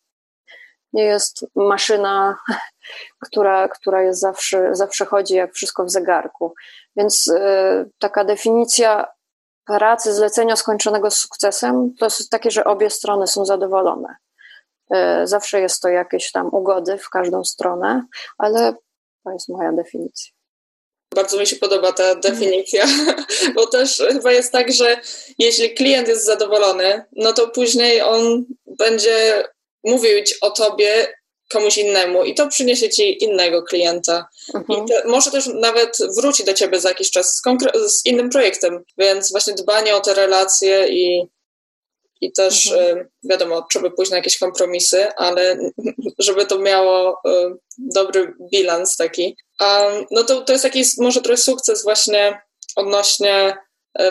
[0.93, 2.37] nie jest maszyna,
[3.27, 6.55] która, która jest zawsze, zawsze chodzi jak wszystko w zegarku.
[6.97, 9.07] Więc y, taka definicja
[9.67, 14.17] pracy, zlecenia skończonego z sukcesem to jest takie, że obie strony są zadowolone.
[14.95, 18.05] Y, zawsze jest to jakieś tam ugody w każdą stronę,
[18.39, 18.75] ale
[19.25, 20.42] to jest moja definicja.
[21.15, 22.87] Bardzo mi się podoba ta definicja,
[23.55, 25.01] bo też chyba jest tak, że
[25.39, 29.45] jeśli klient jest zadowolony, no to później on będzie
[29.85, 31.09] mówić o tobie
[31.53, 34.29] komuś innemu i to przyniesie ci innego klienta.
[34.55, 34.85] Mhm.
[34.85, 37.43] I te, może też nawet wróci do ciebie za jakiś czas z,
[37.93, 41.29] z, innym projektem, więc właśnie dbanie o te relacje i,
[42.23, 43.09] i też mhm.
[43.25, 45.59] wiadomo, trzeba pójść na jakieś kompromisy, ale
[46.19, 47.21] żeby to miało
[47.79, 49.37] dobry bilans taki.
[50.11, 52.43] No to, to jest jakiś może trochę sukces właśnie
[52.77, 53.57] odnośnie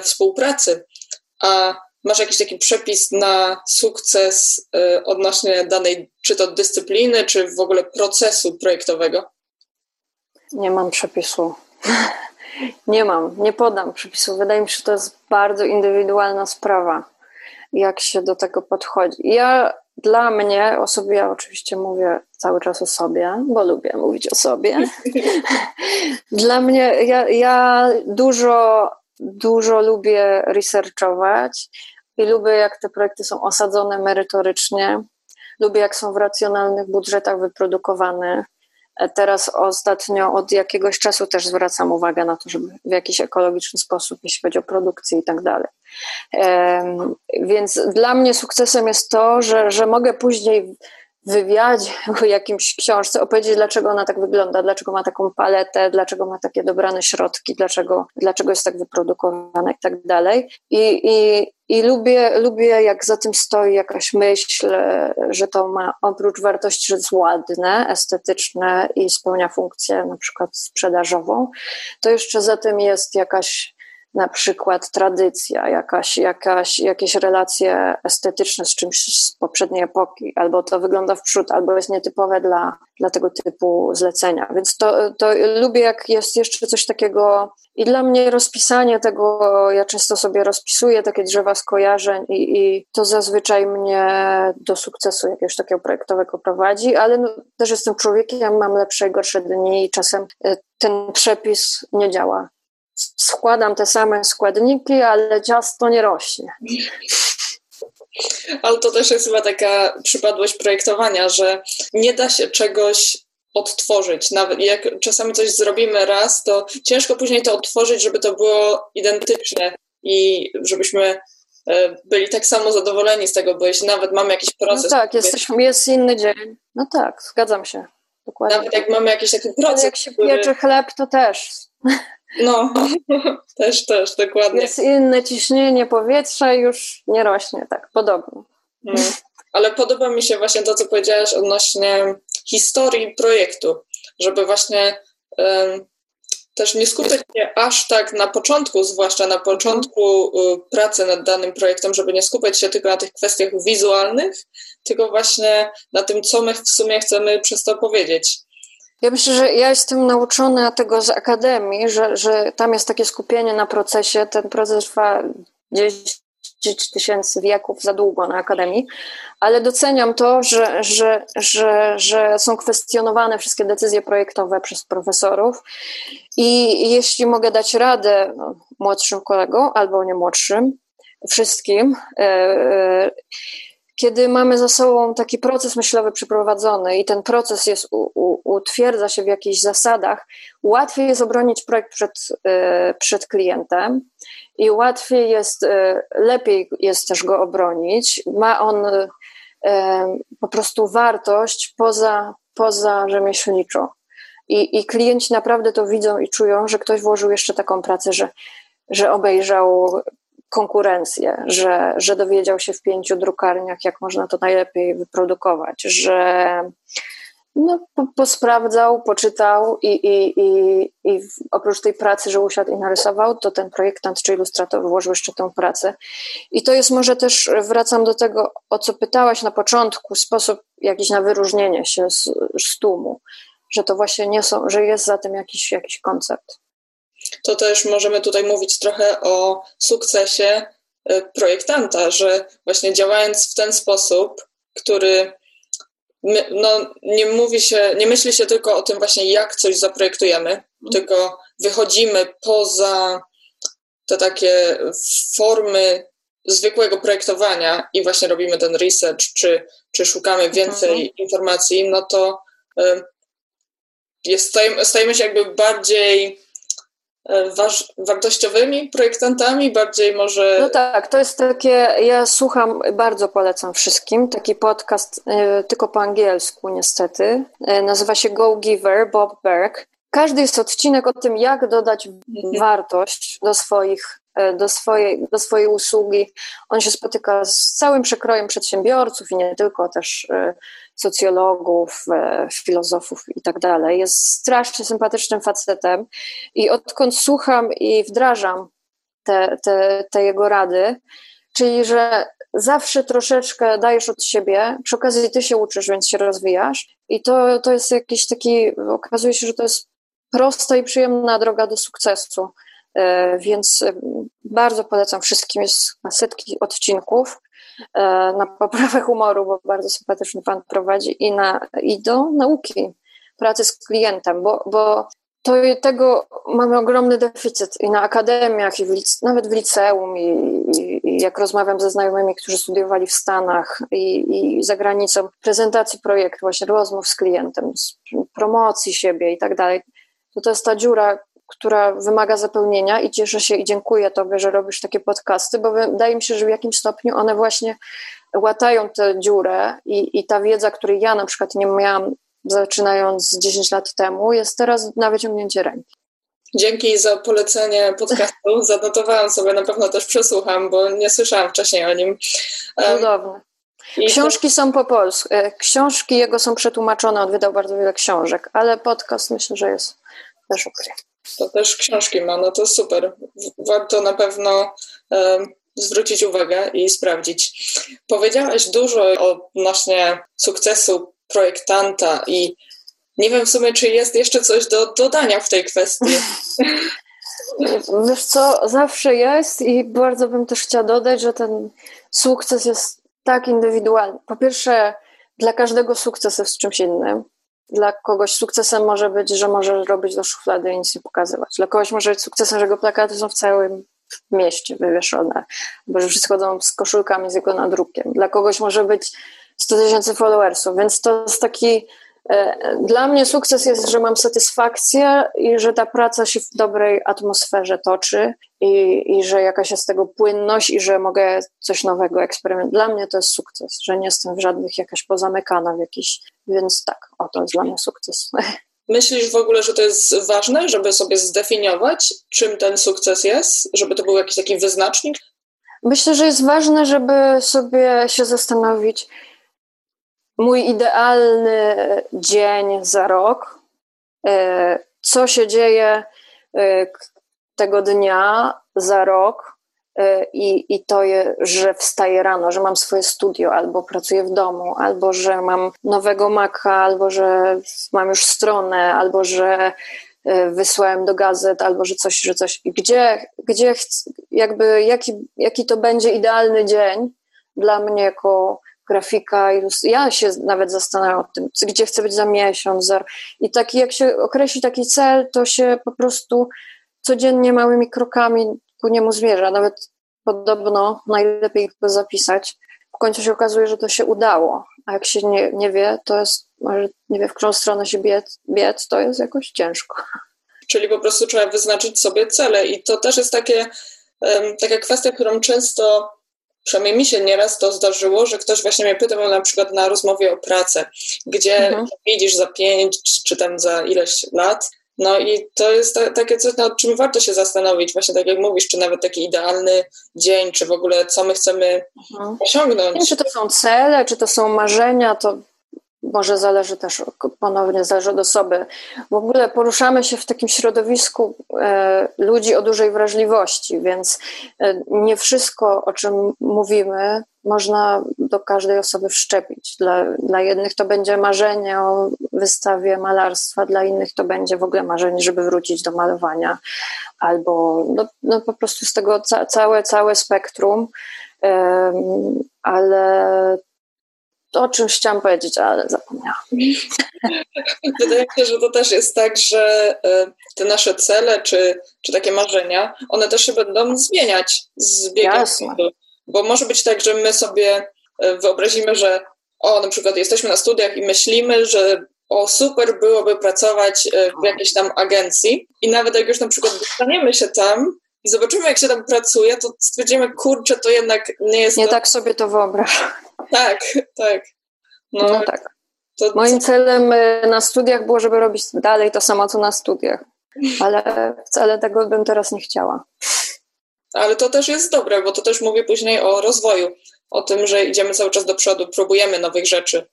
[0.01, 0.85] współpracy.
[1.41, 4.67] A masz jakiś taki przepis na sukces
[5.05, 9.31] odnośnie danej, czy to dyscypliny, czy w ogóle procesu projektowego?
[10.51, 11.55] Nie mam przepisu.
[12.87, 14.37] nie mam, nie podam przepisu.
[14.37, 17.03] Wydaje mi się, że to jest bardzo indywidualna sprawa,
[17.73, 19.17] jak się do tego podchodzi.
[19.23, 24.27] Ja dla mnie, o sobie ja oczywiście mówię cały czas o sobie, bo lubię mówić
[24.27, 24.77] o sobie.
[26.31, 31.69] dla mnie, ja, ja dużo, dużo lubię researchować
[32.17, 35.03] i lubię, jak te projekty są osadzone merytorycznie.
[35.59, 38.45] Lubię, jak są w racjonalnych budżetach wyprodukowane.
[39.15, 44.19] Teraz ostatnio od jakiegoś czasu też zwracam uwagę na to, żeby w jakiś ekologiczny sposób,
[44.23, 45.67] jeśli chodzi o produkcję i tak dalej.
[47.41, 50.75] Więc dla mnie sukcesem jest to, że, że mogę później
[51.27, 51.91] w wywiadzie,
[52.27, 57.01] jakimś książce opowiedzieć, dlaczego ona tak wygląda, dlaczego ma taką paletę, dlaczego ma takie dobrane
[57.01, 60.49] środki, dlaczego, dlaczego jest tak wyprodukowana i tak dalej.
[60.69, 64.73] I, i, i lubię, lubię, jak za tym stoi jakaś myśl,
[65.29, 71.47] że to ma oprócz wartości, że jest ładne, estetyczne i spełnia funkcję na przykład sprzedażową,
[72.01, 73.75] to jeszcze za tym jest jakaś
[74.13, 80.79] na przykład tradycja, jakaś, jakaś, jakieś relacje estetyczne z czymś z poprzedniej epoki, albo to
[80.79, 84.51] wygląda w przód, albo jest nietypowe dla, dla tego typu zlecenia.
[84.55, 87.53] Więc to, to lubię, jak jest jeszcze coś takiego.
[87.75, 89.39] I dla mnie rozpisanie tego,
[89.71, 94.07] ja często sobie rozpisuję takie drzewa skojarzeń i, i to zazwyczaj mnie
[94.55, 99.41] do sukcesu jakiegoś takiego projektowego prowadzi, ale no, też jestem człowiekiem, mam lepsze i gorsze
[99.41, 102.49] dni i czasem y, ten przepis nie działa
[103.17, 106.51] składam te same składniki, ale ciasto nie rośnie.
[108.61, 113.17] Ale to też jest chyba taka przypadłość projektowania, że nie da się czegoś
[113.53, 114.31] odtworzyć.
[114.31, 119.75] Nawet jak czasami coś zrobimy raz, to ciężko później to odtworzyć, żeby to było identyczne
[120.03, 121.19] i żebyśmy
[121.69, 124.91] e, byli tak samo zadowoleni z tego, bo jeśli nawet mamy jakiś proces.
[124.91, 126.57] No tak, jesteśmy, jest inny dzień.
[126.75, 127.85] No tak, zgadzam się.
[128.25, 128.57] Dokładnie.
[128.57, 129.79] Nawet jak mamy jakiś taki proces.
[129.79, 130.27] Ale jak się który...
[130.27, 131.49] piecze chleb, to też.
[132.39, 132.73] No,
[133.57, 134.61] też, też, dokładnie.
[134.61, 138.41] Jest inne ciśnienie powietrza już nie rośnie tak, podobnie.
[138.87, 139.11] Mm.
[139.53, 142.15] Ale podoba mi się właśnie to, co powiedziałaś odnośnie
[142.45, 143.75] historii projektu,
[144.19, 145.03] żeby właśnie
[145.37, 145.85] um,
[146.55, 151.53] też nie skupiać się aż tak na początku, zwłaszcza na początku y, pracy nad danym
[151.53, 154.45] projektem, żeby nie skupiać się tylko na tych kwestiach wizualnych,
[154.83, 158.37] tylko właśnie na tym, co my w sumie chcemy przez to powiedzieć.
[159.01, 163.53] Ja myślę, że ja jestem nauczona tego z akademii, że, że tam jest takie skupienie
[163.53, 164.25] na procesie.
[164.25, 165.23] Ten proces trwa
[166.61, 168.87] 10 tysięcy wieków za długo na akademii,
[169.39, 175.63] ale doceniam to, że, że, że, że są kwestionowane wszystkie decyzje projektowe przez profesorów.
[176.37, 180.71] I jeśli mogę dać radę no, młodszym kolegom albo nie młodszym,
[181.29, 183.11] wszystkim, e, e,
[183.95, 189.09] kiedy mamy za sobą taki proces myślowy przeprowadzony i ten proces jest, u, u, utwierdza
[189.09, 190.27] się w jakichś zasadach,
[190.63, 194.01] łatwiej jest obronić projekt przed, y, przed klientem
[194.57, 198.23] i łatwiej jest, y, lepiej jest też go obronić.
[198.33, 199.09] Ma on y,
[200.39, 203.87] po prostu wartość poza, poza rzemieślniczą.
[204.47, 208.29] I, I klienci naprawdę to widzą i czują, że ktoś włożył jeszcze taką pracę, że,
[208.89, 210.01] że obejrzał
[210.51, 216.71] konkurencję, że, że dowiedział się w pięciu drukarniach, jak można to najlepiej wyprodukować, że
[217.55, 217.79] no,
[218.15, 223.69] posprawdzał, poczytał i, i, i, i oprócz tej pracy, że usiadł i narysował, to ten
[223.69, 225.93] projektant czy ilustrator włożył jeszcze tę pracę.
[226.51, 231.09] I to jest może też, wracam do tego, o co pytałaś na początku, sposób jakiś
[231.09, 232.23] na wyróżnienie się z,
[232.65, 233.21] z tłumu,
[233.71, 236.60] że to właśnie nie są, że jest za tym jakiś, jakiś koncept
[237.43, 240.65] to też możemy tutaj mówić trochę o sukcesie
[241.05, 244.41] e, projektanta, że właśnie działając w ten sposób,
[244.75, 245.33] który
[246.51, 250.63] no, nie mówi się, nie myśli się tylko o tym właśnie, jak coś zaprojektujemy, mm.
[250.91, 253.21] tylko wychodzimy poza
[254.05, 254.79] te takie
[255.35, 256.11] formy
[256.45, 261.09] zwykłego projektowania i właśnie robimy ten research, czy, czy szukamy więcej mhm.
[261.17, 262.39] informacji, no to
[262.79, 263.03] y,
[264.25, 266.39] jest, stajemy, stajemy się jakby bardziej
[267.57, 270.57] waż, wartościowymi projektantami, bardziej może.
[270.61, 271.87] No tak, to jest takie.
[272.01, 274.29] Ja słucham, bardzo polecam wszystkim.
[274.29, 277.43] Taki podcast, e, tylko po angielsku, niestety.
[277.67, 279.87] E, nazywa się Go Giver, Bob Berg.
[280.09, 282.59] Każdy jest odcinek o tym, jak dodać mhm.
[282.59, 286.33] wartość do swoich e, do swojej, do swojej usługi.
[286.69, 290.53] On się spotyka z całym przekrojem przedsiębiorców i nie tylko, też e,
[291.01, 292.05] socjologów,
[292.53, 293.99] filozofów i tak dalej.
[293.99, 296.05] Jest strasznie sympatycznym facetem
[296.55, 298.67] i odkąd słucham i wdrażam
[299.23, 300.95] te, te, te jego rady,
[301.53, 306.97] czyli że zawsze troszeczkę dajesz od siebie, przy okazji ty się uczysz, więc się rozwijasz
[307.09, 309.87] i to, to jest jakiś taki, okazuje się, że to jest
[310.31, 312.49] prosta i przyjemna droga do sukcesu,
[312.93, 313.93] e, więc e,
[314.43, 317.50] bardzo polecam wszystkim, jest setki odcinków e,
[318.37, 322.93] na poprawę humoru, bo bardzo sympatyczny pan prowadzi i, na, i do nauki,
[323.37, 325.07] pracy z klientem, bo, bo
[325.41, 330.27] to tego mamy ogromny deficyt i na akademiach, i w lice, nawet w liceum, i,
[330.77, 335.99] i, i, jak rozmawiam ze znajomymi, którzy studiowali w Stanach i, i za granicą, prezentacji
[335.99, 337.97] projektu, właśnie rozmów z klientem, z
[338.35, 339.81] promocji siebie i tak dalej,
[340.33, 341.19] to to jest ta dziura,
[341.51, 346.15] która wymaga zapełnienia i cieszę się i dziękuję Tobie, że robisz takie podcasty, bo wydaje
[346.15, 347.77] mi się, że w jakimś stopniu one właśnie
[348.35, 352.11] łatają tę dziurę i, i ta wiedza, której ja na przykład nie miałam
[352.45, 355.95] zaczynając 10 lat temu, jest teraz na wyciągnięcie ręki.
[356.55, 358.61] Dzięki za polecenie podcastu.
[358.61, 362.17] Zanotowałam sobie, na pewno też przesłucham, bo nie słyszałam wcześniej o nim.
[362.95, 363.41] Cudowne.
[364.07, 365.29] Książki są po polsku.
[365.31, 369.97] E, książki jego są przetłumaczone, on wydał bardzo wiele książek, ale podcast myślę, że jest
[370.49, 371.10] też ukryty.
[371.37, 373.15] To też książki ma, no to super.
[373.57, 374.73] Warto na pewno
[375.09, 377.71] um, zwrócić uwagę i sprawdzić.
[378.07, 382.55] Powiedziałaś dużo odnośnie sukcesu projektanta i
[383.17, 386.05] nie wiem w sumie, czy jest jeszcze coś do dodania w tej kwestii.
[388.07, 391.69] Wiesz co, zawsze jest i bardzo bym też chciała dodać, że ten
[392.11, 394.19] sukces jest tak indywidualny.
[394.25, 394.93] Po pierwsze,
[395.37, 397.23] dla każdego sukces jest czymś innym.
[397.71, 401.49] Dla kogoś sukcesem może być, że może robić do szuflady i nic nie pokazywać.
[401.57, 403.83] Dla kogoś może być sukcesem, że jego plakaty są w całym
[404.31, 405.43] mieście wywieszone,
[405.87, 408.13] bo że wszyscy chodzą z koszulkami z jego nadrukiem.
[408.13, 409.11] Dla kogoś może być
[409.57, 411.87] 100 tysięcy followersów, więc to jest taki
[412.29, 417.01] e, dla mnie sukces jest, że mam satysfakcję i że ta praca się w dobrej
[417.05, 422.23] atmosferze toczy i, i że jakaś jest z tego płynność i że mogę coś nowego
[422.23, 422.73] eksperymentować.
[422.73, 426.83] Dla mnie to jest sukces, że nie jestem w żadnych jakaś pozamykana w jakiś, więc
[426.85, 428.31] tak, o to jest dla mnie sukces.
[428.89, 433.95] Myślisz w ogóle, że to jest ważne, żeby sobie zdefiniować, czym ten sukces jest, żeby
[433.95, 435.17] to był jakiś taki wyznacznik?
[435.83, 439.07] Myślę, że jest ważne, żeby sobie się zastanowić,
[440.37, 441.75] mój idealny
[442.13, 443.59] dzień za rok,
[444.27, 446.03] e, co się dzieje
[446.57, 446.87] e,
[447.55, 449.50] tego dnia za rok
[450.33, 454.75] i, i to, je, że wstaję rano, że mam swoje studio, albo pracuję w domu,
[454.77, 457.59] albo że mam nowego maka, albo że
[457.93, 459.71] mam już stronę, albo że
[460.51, 462.61] wysłałem do gazet, albo że coś, że coś.
[462.65, 463.73] Gdzie, gdzie
[464.31, 467.09] jakby, jaki, jaki to będzie idealny dzień
[467.55, 469.49] dla mnie jako grafika.
[469.83, 472.85] Ja się nawet zastanawiam o tym, gdzie chcę być za miesiąc.
[472.85, 473.03] Za...
[473.39, 476.49] I taki, jak się określi taki cel, to się po prostu
[477.01, 478.47] codziennie małymi krokami
[478.81, 479.51] ku niemu zmierza.
[479.51, 479.91] Nawet
[480.23, 482.57] podobno najlepiej go zapisać.
[482.95, 484.65] W końcu się okazuje, że to się udało.
[484.85, 487.97] A jak się nie, nie wie, to jest, może nie wie, w którą stronę się
[487.97, 490.03] biec, biec, to jest jakoś ciężko.
[490.67, 493.65] Czyli po prostu trzeba wyznaczyć sobie cele i to też jest takie,
[494.21, 496.09] um, taka kwestia, którą często
[496.63, 500.33] przynajmniej mi się nieraz to zdarzyło, że ktoś właśnie mnie pytał na przykład na rozmowie
[500.33, 500.89] o pracę,
[501.25, 501.87] gdzie mhm.
[502.05, 504.69] widzisz za pięć czy tam za ileś lat.
[505.01, 508.39] No i to jest ta, takie coś, nad czym warto się zastanowić, właśnie tak jak
[508.39, 509.83] mówisz, czy nawet taki idealny
[510.15, 512.37] dzień, czy w ogóle co my chcemy mhm.
[512.39, 512.93] osiągnąć.
[512.93, 515.37] Wiem, czy to są cele, czy to są marzenia, to
[516.03, 517.01] może zależy też,
[517.39, 518.65] ponownie zależy od osoby.
[519.11, 524.19] W ogóle poruszamy się w takim środowisku e, ludzi o dużej wrażliwości, więc
[524.59, 529.75] e, nie wszystko, o czym mówimy, można do każdej osoby wszczepić.
[529.79, 534.83] Dla, dla jednych to będzie marzenie o wystawie malarstwa, dla innych to będzie w ogóle
[534.83, 536.57] marzenie, żeby wrócić do malowania,
[537.19, 540.87] albo no, no po prostu z tego ca całe, całe spektrum.
[542.63, 543.57] ale
[544.53, 546.41] o czymś chciałam powiedzieć, ale zapomniałam.
[547.99, 549.95] Wydaje mi się, że to też jest tak, że
[550.55, 555.65] te nasze cele czy, czy takie marzenia, one też się będą zmieniać z biegiem czasu.
[556.31, 557.87] Bo może być tak, że my sobie
[558.19, 559.21] e, wyobrazimy, że
[559.59, 564.45] o, na przykład jesteśmy na studiach i myślimy, że o, super byłoby pracować e, w
[564.45, 568.77] jakiejś tam agencji i nawet jak już na przykład dostaniemy się tam, i zobaczymy, jak
[568.77, 571.77] się tam pracuje, to stwierdzimy, kurczę, to jednak nie jest.
[571.77, 571.91] Nie to...
[571.91, 573.11] tak sobie to wyobrażam.
[573.51, 573.79] Tak,
[574.17, 574.43] tak.
[575.13, 575.75] No, no tak.
[576.19, 580.23] To, Moim celem y, na studiach było, żeby robić dalej to samo, co na studiach,
[580.79, 583.03] ale wcale tego bym teraz nie chciała.
[584.13, 586.95] Ale to też jest dobre, bo to też mówię później o rozwoju,
[587.29, 590.07] o tym, że idziemy cały czas do przodu, próbujemy nowych rzeczy.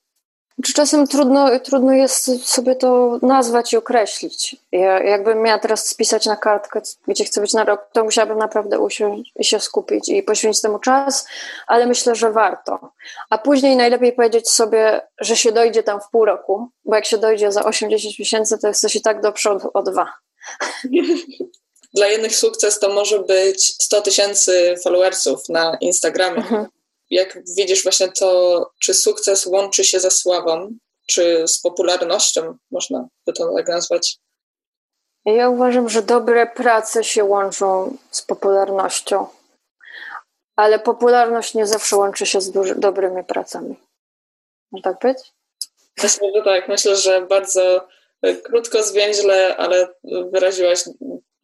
[0.64, 4.56] Czy czasem trudno, trudno jest sobie to nazwać i określić.
[4.72, 8.78] Ja, jakbym miała teraz spisać na kartkę, gdzie chcę być na rok, to musiałabym naprawdę
[8.78, 11.26] usiąść i się skupić i poświęcić temu czas,
[11.66, 12.92] ale myślę, że warto.
[13.30, 17.18] A później najlepiej powiedzieć sobie, że się dojdzie tam w pół roku, bo jak się
[17.18, 20.12] dojdzie za 8-10 miesięcy, to jesteś i tak do przodu o dwa.
[21.94, 26.36] Dla jednych sukces to może być 100 tysięcy followersów na Instagramie.
[26.36, 26.66] Mhm
[27.10, 30.74] jak widzisz właśnie to, czy sukces łączy się ze sławą,
[31.06, 34.16] czy z popularnością, można by to tak nazwać?
[35.24, 39.26] Ja uważam, że dobre prace się łączą z popularnością,
[40.56, 43.76] ale popularność nie zawsze łączy się z duży, dobrymi pracami.
[44.72, 45.18] Może tak być?
[46.02, 46.68] Myślę, że tak.
[46.68, 47.88] Myślę, że bardzo
[48.22, 49.88] e, krótko, zwięźle, ale
[50.32, 50.84] wyraziłaś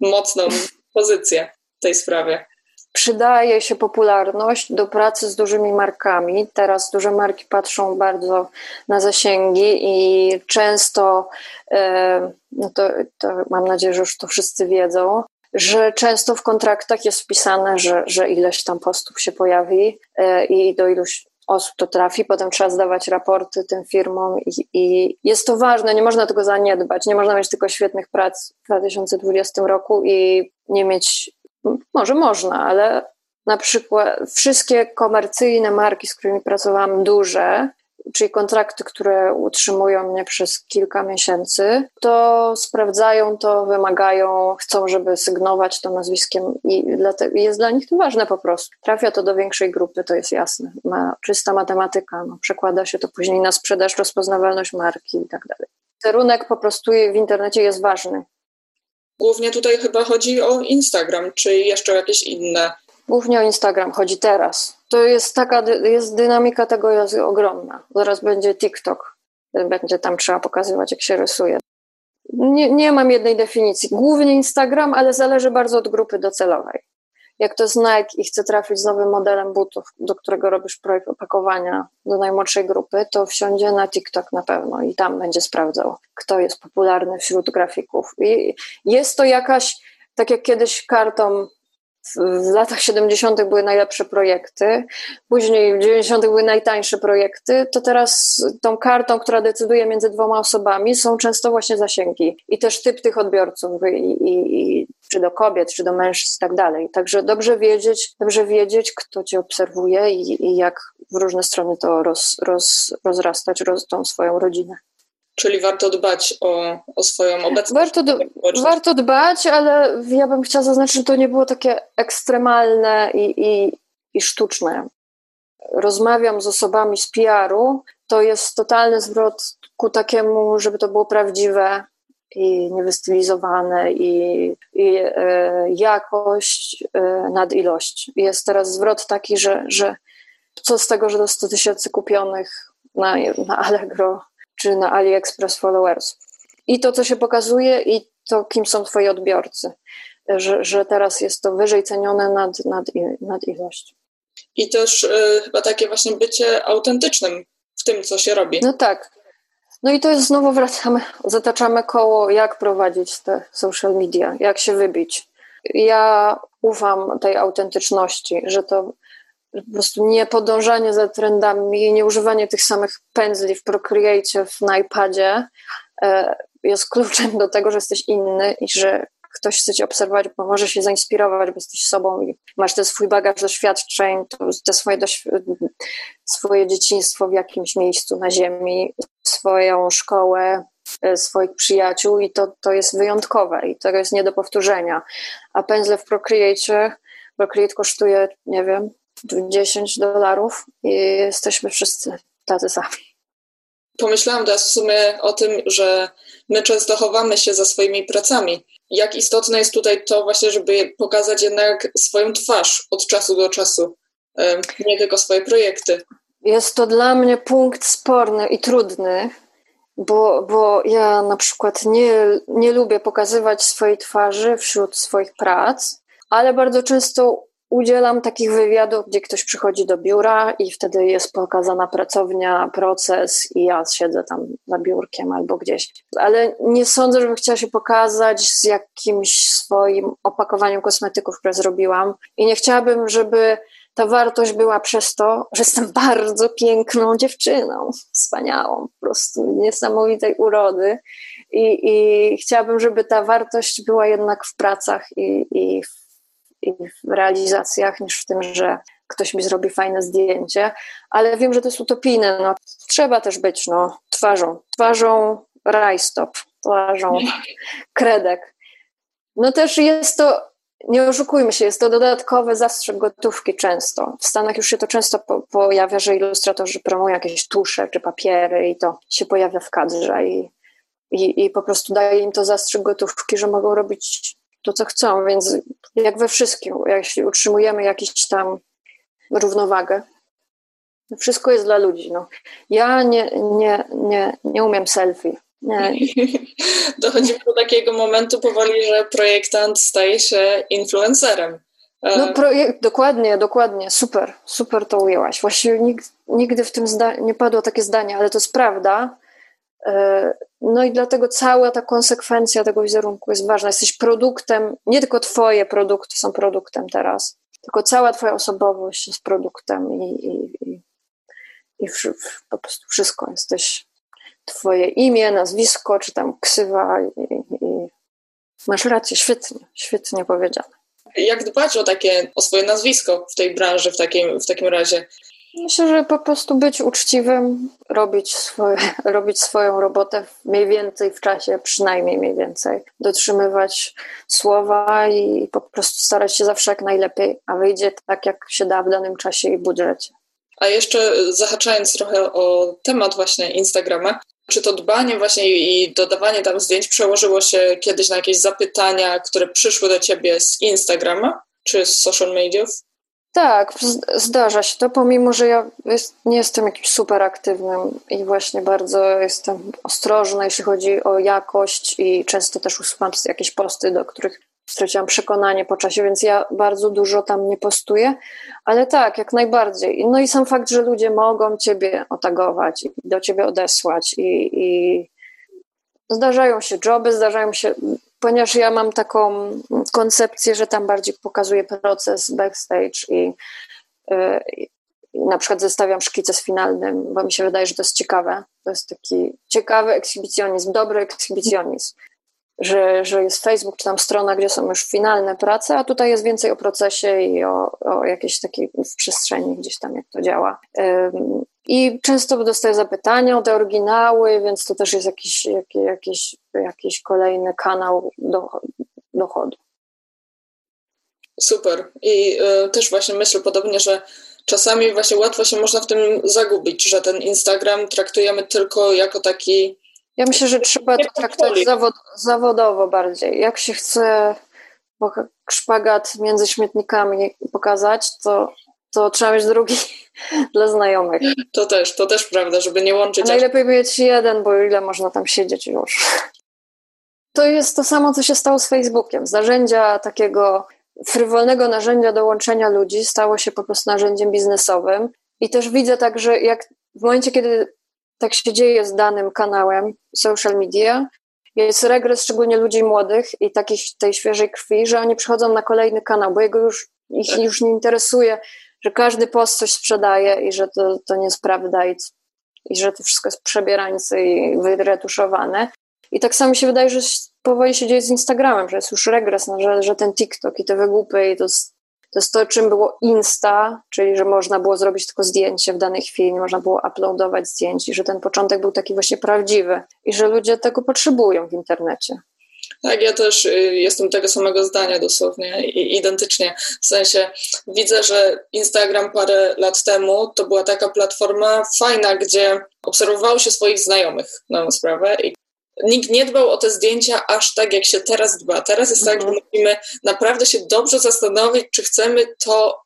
[0.01, 0.49] mocną
[0.95, 2.47] pozycję w tej sprawie
[2.95, 6.47] przydaje się popularność do pracy z dużymi markami.
[6.53, 8.49] Teraz duże marki patrzą bardzo
[8.89, 11.29] na zasięgi i często,
[11.71, 15.23] e, no to, to mam nadzieję, że już to wszyscy wiedzą,
[15.55, 20.75] że często w kontraktach jest wpisane, że, że ileś tam postów się pojawi e, i
[20.75, 25.57] do iluś osób to trafi, potem trzeba zdawać raporty tym firmom i, i, jest to
[25.57, 30.51] ważne, nie można tego zaniedbać, nie można mieć tylko świetnych prac w 2020 roku i
[30.69, 31.31] nie mieć
[31.95, 33.07] może można, ale
[33.47, 37.69] na przykład wszystkie komercyjne marki, z którymi pracowałam, duże,
[38.13, 45.81] czyli kontrakty, które utrzymują mnie przez kilka miesięcy, to sprawdzają to, wymagają, chcą, żeby sygnować
[45.81, 46.85] to nazwiskiem i
[47.35, 48.71] jest dla nich to ważne po prostu.
[48.83, 50.73] Trafia to do większej grupy, to jest jasne.
[50.85, 55.69] Ma czysta matematyka, no, przekłada się to później na sprzedaż, rozpoznawalność marki i tak dalej.
[56.05, 58.25] Kierunek po prostu w internecie jest ważny.
[59.19, 62.73] Głównie tutaj chyba chodzi o Instagram, czy jeszcze jakieś inne?
[63.09, 64.79] Głównie o Instagram chodzi teraz.
[64.89, 67.83] To jest taka, jest dynamika tego jest ogromna.
[67.95, 69.17] Zaraz będzie TikTok.
[69.69, 71.59] Będzie tam trzeba pokazywać, jak się rysuje.
[72.33, 73.89] Nie, nie mam jednej definicji.
[73.89, 76.81] Głównie Instagram, ale zależy bardzo od grupy docelowej
[77.39, 81.09] jak to jest Nike i chce trafić z nowym modelem butów, do którego robisz projekt
[81.09, 86.41] opakowania do najmłodszej grupy, to wsiądzie na TikTok na pewno i tam będzie sprawdzał, kto
[86.41, 88.15] jest popularny wśród grafików.
[88.19, 89.77] I jest to jakaś,
[90.15, 91.47] tak jak kiedyś kartą
[92.17, 93.45] w latach 70.
[93.49, 94.85] były najlepsze projekty,
[95.29, 96.25] później w 90.
[96.25, 101.77] były najtańsze projekty, to teraz tą kartą, która decyduje między dwoma osobami, są często właśnie
[101.77, 106.37] zasięgi i też typ tych odbiorców, i, i, i czy do kobiet, czy do mężczyzn
[106.37, 106.91] i tak dalej.
[106.93, 110.81] Także dobrze wiedzieć, dobrze wiedzieć, kto cię obserwuje i, i jak
[111.13, 114.75] w różne strony to roz, roz, rozrastać, roz, tą swoją rodzinę.
[115.35, 117.73] Czyli warto dbać o, o swoją obecność.
[117.73, 118.19] Warto, do,
[118.63, 123.79] warto dbać, ale ja bym chciała zaznaczyć, że to nie było takie ekstremalne i, i,
[124.15, 124.89] i sztuczne.
[125.73, 131.85] Rozmawiam z osobami z PR-u, to jest totalny zwrot ku takiemu, żeby to było prawdziwe
[132.35, 137.01] i niewystylizowane i, i e, jakość e,
[137.33, 138.11] nad ilość.
[138.17, 139.97] Jest teraz zwrot taki, że, że
[140.63, 143.17] co z tego, że do 100 tysięcy kupionych na,
[143.47, 144.21] na Allegro
[144.65, 146.19] czy na AliExpress followers.
[146.67, 149.73] I to, co się pokazuje, i to, kim są twoi odbiorcy.
[150.29, 152.85] Że, że teraz jest to wyżej cenione nad, nad,
[153.21, 153.95] nad ilość.
[154.57, 157.45] I też y, chyba takie właśnie bycie autentycznym
[157.77, 158.61] w tym, co się robi.
[158.63, 159.11] No tak.
[159.83, 164.77] No i to jest znowu wracamy, zataczamy koło, jak prowadzić te social media, jak się
[164.77, 165.29] wybić.
[165.75, 168.93] Ja ufam tej autentyczności, że to
[169.55, 175.49] po prostu nie podążanie za trendami, nie używanie tych samych pędzli w Procreate, na iPadzie
[176.03, 180.47] e, jest kluczem do tego, że jesteś inny i że ktoś chce cię obserwować, bo
[180.47, 184.25] może się zainspirować, bo jesteś sobą i masz ten swój bagaż doświadczeń,
[184.65, 184.99] te swoje,
[186.25, 190.65] swoje dzieciństwo w jakimś miejscu na ziemi, swoją szkołę,
[191.03, 195.03] e, swoich przyjaciół i to, to jest wyjątkowe i to jest nie do powtórzenia.
[195.53, 196.97] A pędzle w Procreate,
[197.37, 198.91] Procreate kosztuje, nie wiem,
[199.49, 203.15] 10 dolarów i jesteśmy wszyscy tacy sami.
[203.99, 206.09] Pomyślałam teraz w sumie o tym, że
[206.49, 208.67] my często chowamy się za swoimi pracami.
[208.91, 213.97] Jak istotne jest tutaj to właśnie, żeby pokazać jednak swoją twarz od czasu do czasu,
[214.87, 216.03] nie tylko swoje projekty.
[216.43, 219.31] Jest to dla mnie punkt sporny i trudny,
[219.97, 226.55] bo, bo ja na przykład nie, nie lubię pokazywać swojej twarzy wśród swoich prac, ale
[226.55, 227.45] bardzo często
[227.75, 233.65] udzielam takich wywiadów, gdzie ktoś przychodzi do biura i wtedy jest pokazana pracownia, proces i
[233.65, 236.05] ja siedzę tam za biurkiem albo gdzieś.
[236.17, 242.47] Ale nie sądzę, żebym chciała się pokazać z jakimś swoim opakowaniem kosmetyków, które zrobiłam i
[242.47, 243.59] nie chciałabym, żeby
[243.95, 250.99] ta wartość była przez to, że jestem bardzo piękną dziewczyną, wspaniałą, po prostu niesamowitej urody.
[251.53, 256.04] I, i chciałabym, żeby ta wartość była jednak w pracach i, i, w,
[256.69, 260.71] i w realizacjach, niż w tym, że ktoś mi zrobi fajne zdjęcie,
[261.11, 262.39] ale wiem, że to jest utopijne.
[262.39, 262.55] No,
[262.89, 267.19] trzeba też być no, twarzą, twarzą rajstop, twarzą
[267.93, 268.55] kredek.
[269.37, 270.55] No też jest to
[270.89, 274.17] nie oszukujmy się, jest to dodatkowy zastrzyk gotówki często.
[274.21, 278.69] W Stanach już się to często po, pojawia, że ilustratorzy promują jakieś tusze czy papiery
[278.69, 280.51] i to się pojawia w kadrze i,
[281.11, 285.25] i, i po prostu daje im to zastrzyk gotówki, że mogą robić to, co chcą,
[285.25, 285.57] więc
[285.97, 288.59] jak we wszystkim, jeśli utrzymujemy jakąś tam
[289.31, 290.03] równowagę,
[291.19, 292.13] wszystko jest dla ludzi.
[292.13, 292.29] No.
[292.71, 295.37] Ja nie, nie, nie, nie umiem selfie.
[295.63, 295.95] Nie.
[296.99, 301.59] Dochodzimy do takiego momentu powoli, że projektant staje się influencerem.
[302.03, 305.41] E, no projekt, dokładnie, dokładnie, super, super to ujęłaś.
[305.41, 309.17] Właściwie nigdy, nigdy w tym zda- nie padło takie zdanie, ale to jest prawda.
[310.67, 313.69] No i dlatego cała ta konsekwencja tego wizerunku jest ważna.
[313.69, 319.93] Jesteś produktem, nie tylko twoje produkty są produktem teraz, tylko cała twoja osobowość jest produktem
[319.93, 320.83] i, i, i,
[321.79, 323.31] i w, w, po prostu wszystko.
[323.31, 323.87] Jesteś
[324.45, 327.35] twoje imię, nazwisko, czy tam ksywa i,
[327.65, 327.89] i
[328.67, 330.69] masz rację, świetnie, świetnie powiedziane.
[331.17, 335.07] Jak dbać o takie, o swoje nazwisko w tej branży w takim, w takim razie?
[335.57, 341.59] Myślę, że po prostu być uczciwym, robić, swoje, robić swoją robotę mniej więcej w czasie,
[341.63, 343.95] przynajmniej mniej więcej, dotrzymywać
[344.29, 348.83] słowa i po prostu starać się zawsze jak najlepiej, a wyjdzie tak, jak się da
[348.83, 350.15] w danym czasie i budżecie.
[350.57, 356.61] A jeszcze zahaczając trochę o temat właśnie Instagrama, czy to dbanie właśnie i dodawanie tam
[356.61, 362.01] zdjęć przełożyło się kiedyś na jakieś zapytania, które przyszły do ciebie z Instagrama czy z
[362.01, 362.69] social mediów?
[363.35, 363.73] Tak,
[364.15, 369.05] zdarza się to, pomimo że ja jest, nie jestem jakimś super aktywnym i właśnie bardzo
[369.21, 375.07] jestem ostrożna, jeśli chodzi o jakość i często też usuwam jakieś posty, do których straciłam
[375.07, 378.15] przekonanie po czasie, więc ja bardzo dużo tam nie postuję,
[378.65, 380.07] ale tak, jak najbardziej.
[380.07, 385.11] No i sam fakt, że ludzie mogą ciebie otagować i do ciebie odesłać i, i
[386.11, 387.75] zdarzają się joby, zdarzają się,
[388.25, 389.51] ponieważ ja mam taką
[389.93, 393.33] koncepcję, że tam bardziej pokazuję proces backstage i,
[394.13, 394.69] y, i
[395.15, 398.45] na przykład zestawiam szkice z finalnym, bo mi się wydaje, że to jest ciekawe.
[398.65, 401.95] To jest taki ciekawy ekshibicjonizm, dobry ekshibicjonizm
[402.59, 406.25] że, że jest Facebook czy tam strona, gdzie są już finalne prace, a tutaj jest
[406.25, 410.61] więcej o procesie i o, o jakiejś takiej w przestrzeni gdzieś tam, jak to działa.
[411.67, 417.55] I często dostaję zapytania o te oryginały, więc to też jest jakiś, jakiś, jakiś kolejny
[417.57, 418.49] kanał do,
[419.15, 419.57] dochodu.
[421.41, 421.93] Super.
[422.03, 424.03] I y, też właśnie myślę podobnie, że
[424.45, 429.79] czasami właśnie łatwo się można w tym zagubić, że ten Instagram traktujemy tylko jako taki
[430.17, 433.41] ja myślę, że trzeba to traktować zawod, zawodowo bardziej.
[433.41, 434.35] Jak się chce
[435.51, 438.53] szpagat między śmietnikami pokazać, to,
[438.95, 439.75] to trzeba mieć drugi
[440.55, 441.23] dla znajomych.
[441.53, 443.25] To też, to też prawda, żeby nie łączyć.
[443.25, 446.05] A najlepiej mieć jeden, bo ile można tam siedzieć już.
[447.33, 449.27] To jest to samo, co się stało z Facebookiem.
[449.27, 450.67] Z narzędzia takiego
[451.07, 455.09] frywolnego narzędzia do łączenia ludzi stało się po prostu narzędziem biznesowym.
[455.41, 457.75] I też widzę tak, że jak w momencie, kiedy
[458.19, 461.09] tak się dzieje z danym kanałem social media.
[461.57, 466.03] Jest regres szczególnie ludzi młodych i takich tej świeżej krwi, że oni przychodzą na kolejny
[466.03, 467.41] kanał, bo jego już, ich tak.
[467.41, 468.39] już nie interesuje,
[468.85, 471.97] że każdy post coś sprzedaje i że to, to nie jest prawda i,
[472.71, 475.69] i że to wszystko jest przebierańce i wyretuszowane.
[476.13, 477.01] I tak samo się wydaje, że
[477.43, 480.65] powoli się dzieje z Instagramem, że jest już regres, no, że, że ten TikTok i
[480.65, 481.47] te wygłupy i to
[482.15, 486.03] to jest to, czym było Insta, czyli że można było zrobić tylko zdjęcie w danej
[486.03, 490.13] chwili, nie można było uploadować zdjęć i że ten początek był taki właśnie prawdziwy i
[490.13, 492.15] że ludzie tego potrzebują w internecie.
[492.85, 496.55] Tak, ja też y, jestem tego samego zdania dosłownie, identycznie.
[496.83, 497.31] W sensie
[497.67, 503.79] widzę, że Instagram parę lat temu to była taka platforma fajna, gdzie obserwowało się swoich
[503.79, 505.35] znajomych na sprawę i
[505.83, 508.61] nikt nie dbał o te zdjęcia aż tak, jak się teraz dba.
[508.61, 509.45] Teraz jest tak, że mhm.
[509.53, 512.81] musimy naprawdę się dobrze zastanowić, czy chcemy to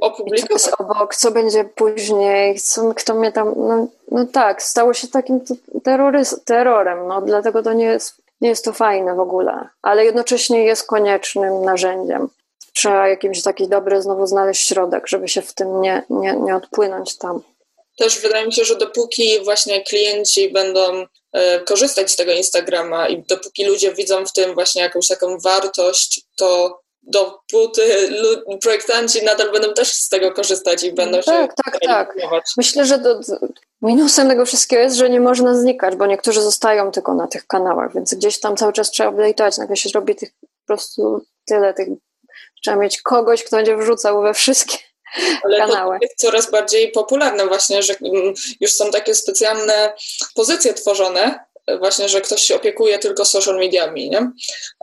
[0.00, 0.62] opublikować.
[0.62, 3.54] Co jest obok, co będzie później, co, kto mnie tam...
[3.56, 5.40] No, no tak, stało się takim
[5.84, 10.64] terrorys, terrorem, no dlatego to nie jest, nie jest to fajne w ogóle, ale jednocześnie
[10.64, 12.28] jest koniecznym narzędziem.
[12.74, 17.18] trzeba jakimś taki dobry znowu znaleźć środek, żeby się w tym nie, nie, nie odpłynąć
[17.18, 17.42] tam.
[17.98, 23.22] Też wydaje mi się, że dopóki właśnie klienci będą e, korzystać z tego Instagrama i
[23.22, 27.82] dopóki ludzie widzą w tym właśnie jakąś taką wartość, to dopóty
[28.62, 32.16] projektanci nadal będą też z tego korzystać i będą tak, się tak, tak.
[32.56, 33.20] Myślę, że do,
[33.82, 37.94] minusem tego wszystkiego jest, że nie można znikać, bo niektórzy zostają tylko na tych kanałach,
[37.94, 41.88] więc gdzieś tam cały czas trzeba update'ować, nagle się robi tych po prostu tyle tych
[42.62, 44.76] trzeba mieć kogoś, kto będzie wrzucał we wszystkie
[45.44, 45.98] ale kanały.
[45.98, 49.92] to jest coraz bardziej popularne właśnie, że mm, już są takie specjalne
[50.34, 51.44] pozycje tworzone,
[51.78, 54.30] właśnie, że ktoś się opiekuje tylko social mediami, nie?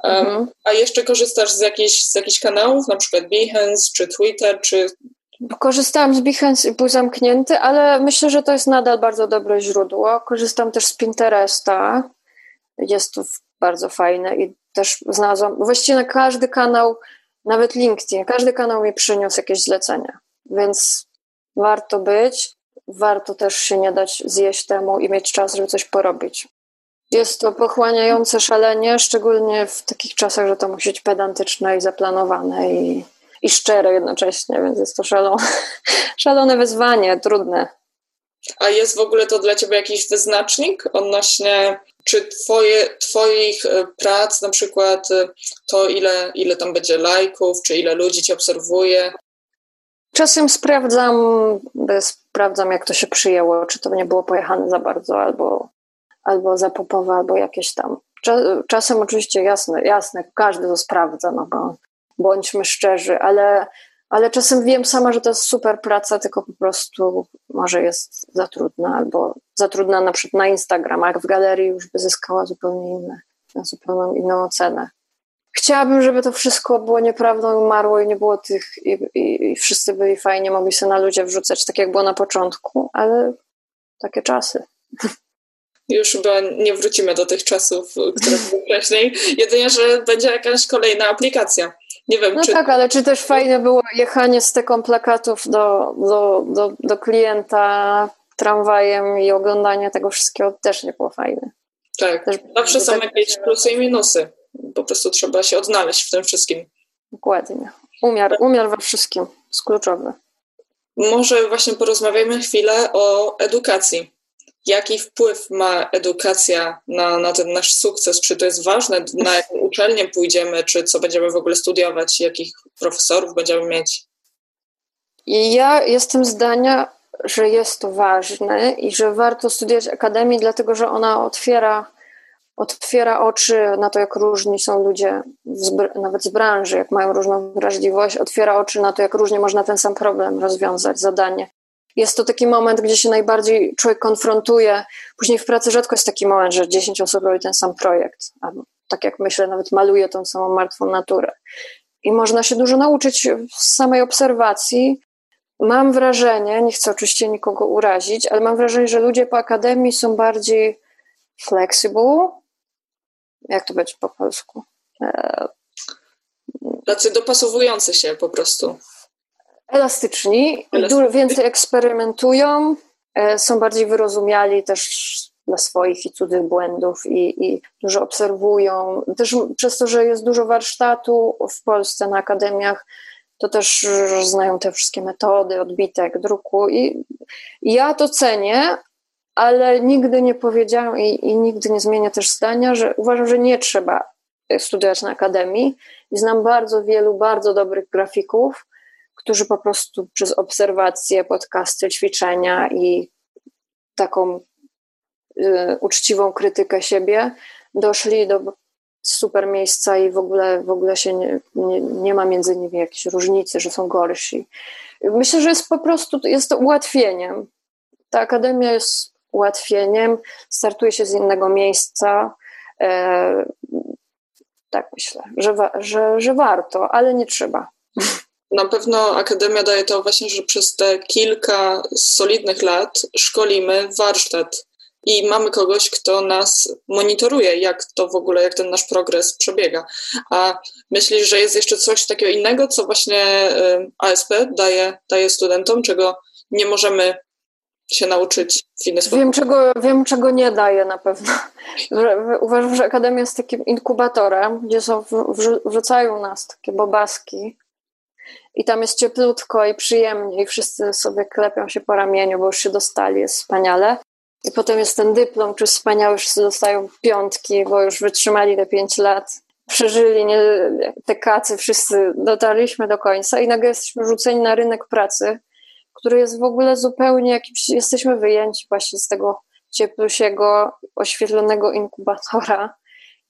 [0.04, 0.48] Mhm.
[0.64, 4.88] A jeszcze korzystasz z jakichś, z jakichś kanałów, na przykład Behance, czy Twitter, czy...
[5.60, 10.22] Korzystałam z Behance i był zamknięty, ale myślę, że to jest nadal bardzo dobre źródło.
[10.22, 12.04] Korzystam też z Pinteresta.
[12.78, 13.24] Jest to
[13.60, 17.00] bardzo fajne i też znalazłam, właściwie na każdy kanał
[17.46, 21.08] nawet LinkedIn, każdy kanał mi przyniósł jakieś zlecenia, więc
[21.56, 22.56] warto być,
[22.88, 26.48] warto też się nie dać zjeść temu i mieć czas, żeby coś porobić.
[27.12, 32.74] Jest to pochłaniające szalenie, szczególnie w takich czasach, że to musi być pedantyczne i zaplanowane
[32.74, 33.06] i,
[33.42, 35.44] i szczere jednocześnie, więc jest to szalone,
[36.18, 37.68] szalone wyzwanie, trudne.
[38.60, 44.42] A jest w ogóle to dla Ciebie jakiś wyznacznik odnośnie czy twoje, Twoich e, prac,
[44.42, 45.30] na przykład e,
[45.68, 49.14] to, ile, ile tam będzie lajków, czy ile ludzi Cię obserwuje?
[50.14, 51.16] Czasem sprawdzam,
[52.00, 55.70] sprawdzam, jak to się przyjęło, czy to nie było pojechane za bardzo, albo,
[56.24, 57.98] albo za popowe, albo jakieś tam.
[58.68, 61.76] Czasem oczywiście jasne, jasne, każdy to sprawdza, no bo
[62.18, 63.68] bądźmy szczerzy, ale
[64.12, 68.48] ale czasem wiem sama, że to jest super praca, tylko po prostu może jest za
[68.48, 73.22] trudna, albo za trudna na przykład na Instagramach, w galerii już by zyskała zupełnie inne,
[73.56, 74.90] zupełnie inną ocenę.
[75.52, 79.94] Chciałabym, żeby to wszystko było nieprawdą, umarło i nie było tych, i, i, i wszyscy
[79.94, 83.34] byli fajnie, mogli się na ludzie wrzucać, tak jak było na początku, ale
[84.00, 84.64] takie czasy.
[85.92, 89.14] Już chyba nie wrócimy do tych czasów, które były wcześniej.
[89.38, 91.74] Jedynie, że będzie jakaś kolejna aplikacja.
[92.08, 92.52] Nie wiem, no czy...
[92.52, 98.10] tak, ale czy też fajne było jechanie z taką plakatów do, do, do, do klienta
[98.36, 101.52] tramwajem i oglądanie tego wszystkiego też nie było fajne.
[102.00, 104.30] Tak, też zawsze są tak jakieś plusy i minusy.
[104.76, 106.66] Po prostu trzeba się odnaleźć w tym wszystkim.
[107.12, 107.72] Dokładnie.
[108.02, 110.14] Umiar, umiar we wszystkim jest kluczowy.
[110.98, 114.12] Może właśnie porozmawiajmy chwilę o edukacji
[114.66, 118.22] jaki wpływ ma edukacja na, na ten nasz sukces?
[118.22, 122.54] Czy to jest ważne, na jaką uczelnię pójdziemy, czy co będziemy w ogóle studiować, jakich
[122.80, 124.04] profesorów będziemy mieć?
[125.28, 126.92] Ja jestem zdania,
[127.24, 131.92] że jest to ważne i że warto studiować akademii, dlatego że ona otwiera,
[132.58, 135.22] otwiera oczy na to, jak różni są ludzie,
[135.96, 139.78] nawet z branży, jak mają różną wrażliwość, otwiera oczy na to, jak różnie można ten
[139.78, 141.50] sam problem rozwiązać, zadanie
[141.96, 144.84] jest to taki moment, gdzie się najbardziej człowiek konfrontuje.
[145.18, 148.64] Później w pracy rzadko jest taki moment, że 10 osób robi ten sam projekt, albo
[148.88, 151.32] tak jak myślę, nawet maluje tą samą martwą naturę.
[152.04, 155.02] I można się dużo nauczyć z samej obserwacji.
[155.60, 160.16] Mam wrażenie, nie chcę oczywiście nikogo urazić, ale mam wrażenie, że ludzie po akademii są
[160.16, 160.80] bardziej
[161.42, 162.30] flexible.
[163.50, 164.64] Jak to będzie po polsku?
[166.86, 168.78] Tacy dopasowujący się po prostu
[169.72, 171.10] elastyczni, Elastyczni.
[171.10, 172.76] więcej eksperymentują,
[173.16, 179.04] e, są bardziej wyrozumiali też dla swoich i cudzych błędów i, i dużo obserwują.
[179.18, 182.86] Też przez to, że jest dużo warsztatu w Polsce na akademiach,
[183.38, 183.88] to też
[184.24, 187.06] znają te wszystkie metody, odbitek, druku i,
[187.62, 188.78] i ja to cenię,
[189.36, 193.58] ale nigdy nie powiedziałam i, i nigdy nie zmienię też zdania, że uważam, że nie
[193.58, 194.04] trzeba
[194.58, 195.78] studiować na akademii
[196.12, 198.66] i znam bardzo wielu bardzo dobrych grafików,
[199.22, 203.10] którzy po prostu przez obserwacje, podcasty, ćwiczenia i
[203.96, 204.40] taką
[205.38, 207.32] y, uczciwą krytykę siebie
[207.74, 208.54] doszli do
[209.02, 213.06] super miejsca i w ogóle, w ogóle się nie, nie, nie ma między nimi jakiejś
[213.06, 214.48] różnicy, że są gorsi.
[215.04, 217.48] Myślę, że jest po prostu, jest to ułatwieniem.
[218.10, 220.18] Ta akademia jest ułatwieniem,
[220.50, 222.36] startuje się z innego miejsca.
[222.82, 223.46] E,
[224.70, 227.68] tak myślę, że, że, że warto, ale nie trzeba.
[228.52, 234.66] Na pewno Akademia daje to właśnie, że przez te kilka solidnych lat szkolimy warsztat
[235.04, 239.86] i mamy kogoś, kto nas monitoruje, jak to w ogóle, jak ten nasz progres przebiega.
[240.32, 240.58] A
[240.92, 243.50] myślisz, że jest jeszcze coś takiego innego, co właśnie
[243.98, 246.18] ASP daje, daje studentom, czego
[246.52, 247.16] nie możemy
[247.92, 249.20] się nauczyć w inny sposób?
[249.20, 251.34] Wiem czego, wiem, czego nie daje na pewno.
[252.42, 255.04] Uważam, że Akademia jest takim inkubatorem, gdzie są,
[255.66, 257.58] wrzucają nas takie bobaski,
[258.56, 262.58] i tam jest cieplutko i przyjemnie i wszyscy sobie klepią się po ramieniu, bo już
[262.58, 263.98] się dostali, jest wspaniale.
[264.44, 268.98] I potem jest ten dyplom, czy wspaniały, wszyscy dostają piątki, bo już wytrzymali te pięć
[268.98, 270.40] lat, przeżyli nie,
[271.06, 275.40] te kacy, wszyscy dotarliśmy do końca i nagle jesteśmy rzuceni na rynek pracy,
[275.94, 279.42] który jest w ogóle zupełnie jakimś, jesteśmy wyjęci właśnie z tego
[279.72, 282.74] cieplusiego, oświetlonego inkubatora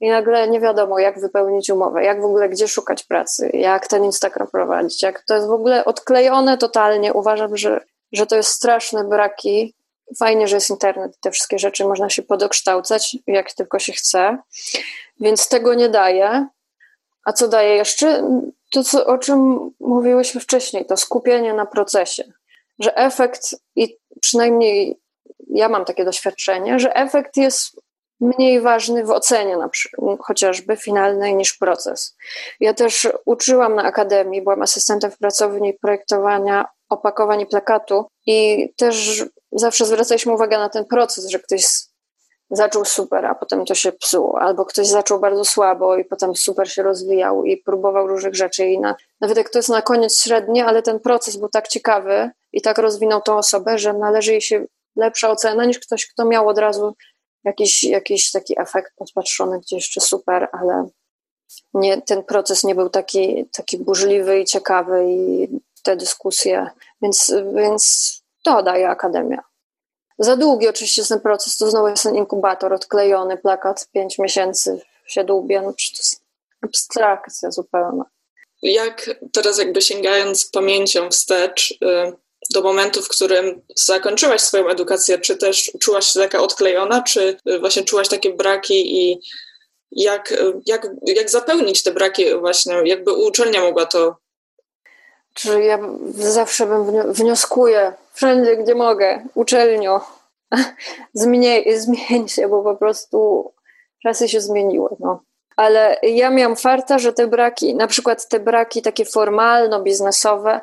[0.02, 4.04] i nagle nie wiadomo, jak wypełnić umowę, jak w ogóle gdzie szukać pracy, jak ten
[4.04, 7.14] Instagram prowadzić, jak to jest w ogóle odklejone totalnie.
[7.14, 7.82] Uważam, że,
[8.12, 9.76] że to jest straszne braki.
[10.20, 14.38] Fajnie, że jest internet te wszystkie rzeczy można się podokształcać, jak tylko się chce,
[15.20, 16.48] więc tego nie daje.
[17.26, 18.24] A co daje jeszcze?
[18.74, 22.24] To, co, o czym mówiłyśmy wcześniej, to skupienie na procesie.
[22.80, 25.00] Że efekt, i przynajmniej
[25.50, 27.82] ja mam takie doświadczenie, że efekt jest
[28.22, 32.18] mniej ważny w ocenie na przykład, chociażby finalnej niż proces.
[32.60, 39.26] Ja też uczyłam na akademii, byłam asystentem w pracowni projektowania opakowań i plakatu i też
[39.52, 41.66] zawsze zwracaliśmy uwagę na ten proces, że ktoś
[42.52, 46.72] zaczął super, a potem to się psuło, albo ktoś zaczął bardzo słabo i potem super
[46.72, 50.66] się rozwijał i próbował różnych rzeczy i na, nawet jak to jest na koniec średnie,
[50.66, 54.66] ale ten proces był tak ciekawy i tak rozwinął tą osobę, że należy jej się
[54.96, 56.96] lepsza ocena niż ktoś, kto miał od razu
[57.44, 60.90] jakiś, jakiś taki efekt podpatrzony, gdzie jeszcze super, ale
[61.74, 65.48] nie, ten proces nie był taki, taki burzliwy i ciekawy i
[65.84, 66.70] te dyskusje,
[67.02, 68.14] więc, więc
[68.44, 69.44] to daje Akademia.
[70.20, 74.82] Za długi oczywiście jest ten proces, to znowu jest ten inkubator odklejony, plakat pięć miesięcy
[75.06, 76.22] się dłubie, no to jest
[76.62, 78.06] abstrakcja zupełna.
[78.62, 82.14] Jak teraz jakby sięgając pamięcią wstecz, y,
[82.54, 87.84] do momentu, w którym zakończyłaś swoją edukację, czy też czułaś się taka odklejona, czy właśnie
[87.84, 89.22] czułaś takie braki i
[89.92, 90.34] jak,
[90.66, 94.16] jak, jak zapełnić te braki właśnie, jakby uczelnia mogła to
[95.34, 95.80] czy ja
[96.14, 100.02] zawsze bym wnioskuję wszędzie, gdzie mogę, uczelnio,
[101.14, 103.52] zmień, zmień się, bo po prostu
[104.04, 104.90] czasy się zmieniły.
[105.00, 105.22] No.
[105.56, 110.60] Ale ja miałam farta, że te braki, na przykład te braki takie formalno-biznesowe,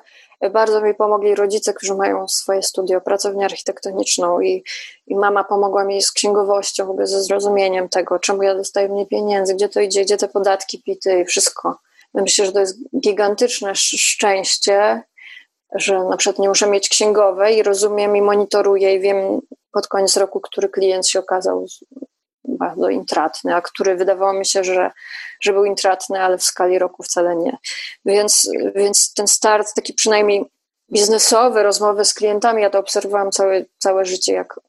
[0.53, 4.65] bardzo mi pomogli rodzice, którzy mają swoje studio, pracownię architektoniczną i,
[5.07, 9.07] i mama pomogła mi z księgowością, w ogóle ze zrozumieniem tego, czemu ja dostaję mniej
[9.07, 11.79] pieniędzy, gdzie to idzie, gdzie te podatki, pity i wszystko.
[12.15, 15.03] Myślę, że to jest gigantyczne szczęście,
[15.75, 19.41] że na przykład nie muszę mieć księgowej i rozumiem i monitoruję i wiem
[19.73, 21.67] pod koniec roku, który klient się okazał
[22.49, 24.91] bardzo intratny, a który wydawało mi się, że,
[25.41, 27.57] że był intratny, ale w skali roku wcale nie.
[28.05, 30.45] Więc, więc ten start taki przynajmniej
[30.93, 34.61] biznesowy, rozmowy z klientami, ja to obserwowałam całe, całe życie, jak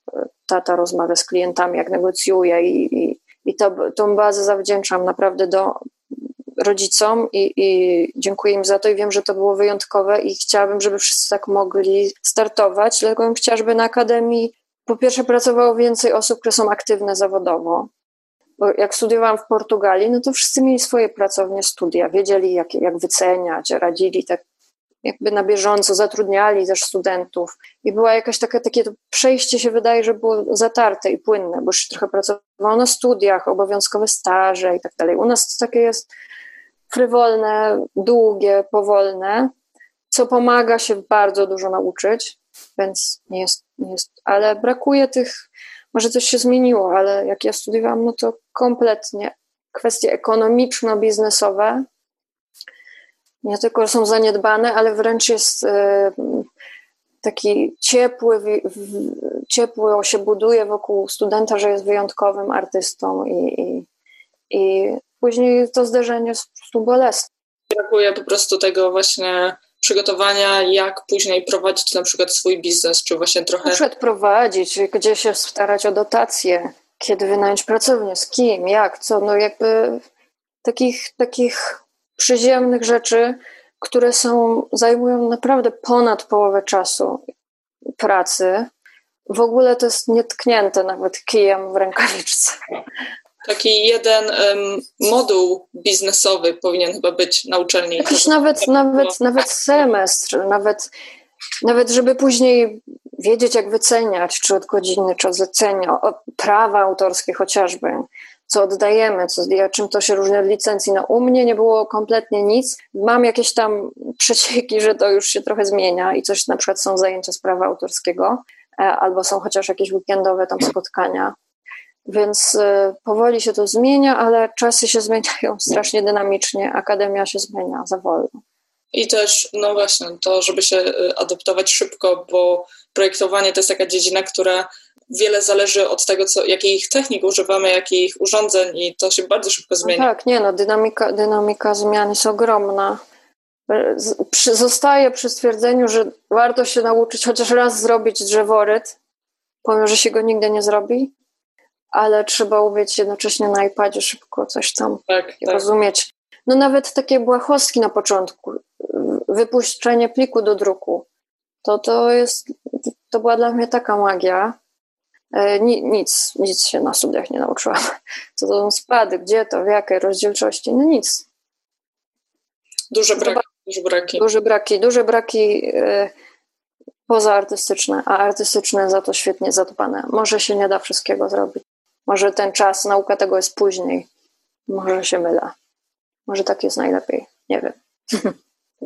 [0.45, 5.73] tata rozmawia z klientami, jak negocjuje i, i, i to, tą bazę zawdzięczam naprawdę do
[6.65, 10.81] rodzicom i, i dziękuję im za to i wiem, że to było wyjątkowe i chciałabym,
[10.81, 14.53] żeby wszyscy tak mogli startować, dlatego bym chciała, żeby na Akademii
[14.89, 17.87] po pierwsze pracowało więcej osób, które są aktywne zawodowo.
[18.57, 22.97] Bo jak studiowałam w Portugalii, no to wszyscy mieli swoje pracownie, studia, wiedzieli jak, jak
[22.97, 24.43] wyceniać, radzili tak
[25.03, 30.13] jakby na bieżąco, zatrudniali też studentów i była jakaś taka, takie przejście się wydaje, że
[30.13, 35.15] było zatarte i płynne, bo już trochę pracowało na studiach, obowiązkowe staże i tak dalej.
[35.15, 36.13] U nas to takie jest
[36.87, 39.49] frywolne, długie, powolne,
[40.09, 42.39] co pomaga się bardzo dużo nauczyć,
[42.77, 45.49] więc nie jest, jest, ale brakuje tych,
[45.93, 49.35] może coś się zmieniło, ale jak ja studiowałam, no to kompletnie
[49.71, 51.83] kwestie ekonomiczno-biznesowe
[53.43, 56.11] nie tylko są zaniedbane, ale wręcz jest e,
[57.21, 58.61] taki ciepły,
[59.49, 63.85] ciepło się buduje wokół studenta, że jest wyjątkowym artystą i, i,
[64.49, 67.35] i później to zderzenie jest po prostu bolesne.
[67.75, 73.45] Brakuje po prostu tego właśnie przygotowania, jak później prowadzić na przykład swój biznes, czy właśnie
[73.45, 73.69] trochę...
[73.69, 79.35] Na prowadzić, gdzie się starać o dotacje, kiedy wynająć pracownię, z kim, jak, co, no
[79.35, 79.99] jakby
[80.61, 81.83] takich, takich
[82.17, 83.35] przyziemnych rzeczy,
[83.79, 87.25] które są, zajmują naprawdę ponad połowę czasu
[87.97, 88.65] pracy.
[89.29, 92.51] W ogóle to jest nietknięte nawet kijem w rękawiczce.
[93.49, 97.97] Taki jeden um, moduł biznesowy powinien chyba być na uczelni.
[97.97, 100.91] Jakiś nawet, nawet, nawet semestr, nawet,
[101.63, 102.81] nawet żeby później
[103.19, 105.99] wiedzieć, jak wyceniać, czy od godziny, czy od zlecenia,
[106.35, 107.87] prawa autorskie chociażby,
[108.47, 109.41] co oddajemy, co,
[109.71, 110.93] czym to się różni od licencji.
[110.93, 112.77] No u mnie nie było kompletnie nic.
[112.93, 116.97] Mam jakieś tam przecieki, że to już się trochę zmienia i coś, na przykład są
[116.97, 118.43] zajęcia z prawa autorskiego,
[118.79, 121.33] e, albo są chociaż jakieś weekendowe tam spotkania
[122.09, 127.83] więc y, powoli się to zmienia, ale czasy się zmieniają strasznie dynamicznie, akademia się zmienia
[127.85, 128.41] za wolno.
[128.93, 133.85] I też, no właśnie, to, żeby się y, adaptować szybko, bo projektowanie to jest taka
[133.85, 134.69] dziedzina, która
[135.09, 139.75] wiele zależy od tego, co, jakich technik używamy, jakich urządzeń i to się bardzo szybko
[139.75, 140.03] no zmienia.
[140.03, 142.99] No tak, nie no, dynamika, dynamika zmian jest ogromna.
[144.53, 148.99] Zostaje przy stwierdzeniu, że warto się nauczyć chociaż raz zrobić drzeworyt,
[149.63, 151.13] pomimo, że się go nigdy nie zrobi,
[151.91, 155.53] ale trzeba umieć jednocześnie na iPadzie szybko coś tam tak, tak.
[155.53, 156.13] rozumieć.
[156.47, 158.53] No nawet takie błahostki na początku,
[159.27, 161.05] wypuszczenie pliku do druku,
[161.61, 162.47] to to jest,
[163.11, 164.59] to była dla mnie taka magia.
[165.33, 167.77] E, nic, nic się na studiach nie nauczyłam.
[168.35, 171.29] Co to są spady, gdzie to, w jakiej rozdzielczości, no nic.
[172.91, 173.39] Duże braki.
[173.67, 174.19] Duże braki.
[174.19, 176.09] Duże braki, duże braki e,
[177.07, 180.03] pozaartystyczne, a artystyczne za to świetnie zadbane.
[180.09, 181.63] Może się nie da wszystkiego zrobić.
[182.09, 184.07] Może ten czas, nauka tego jest później.
[184.67, 185.49] Może się mylę.
[186.27, 187.25] Może tak jest najlepiej.
[187.49, 187.73] Nie wiem.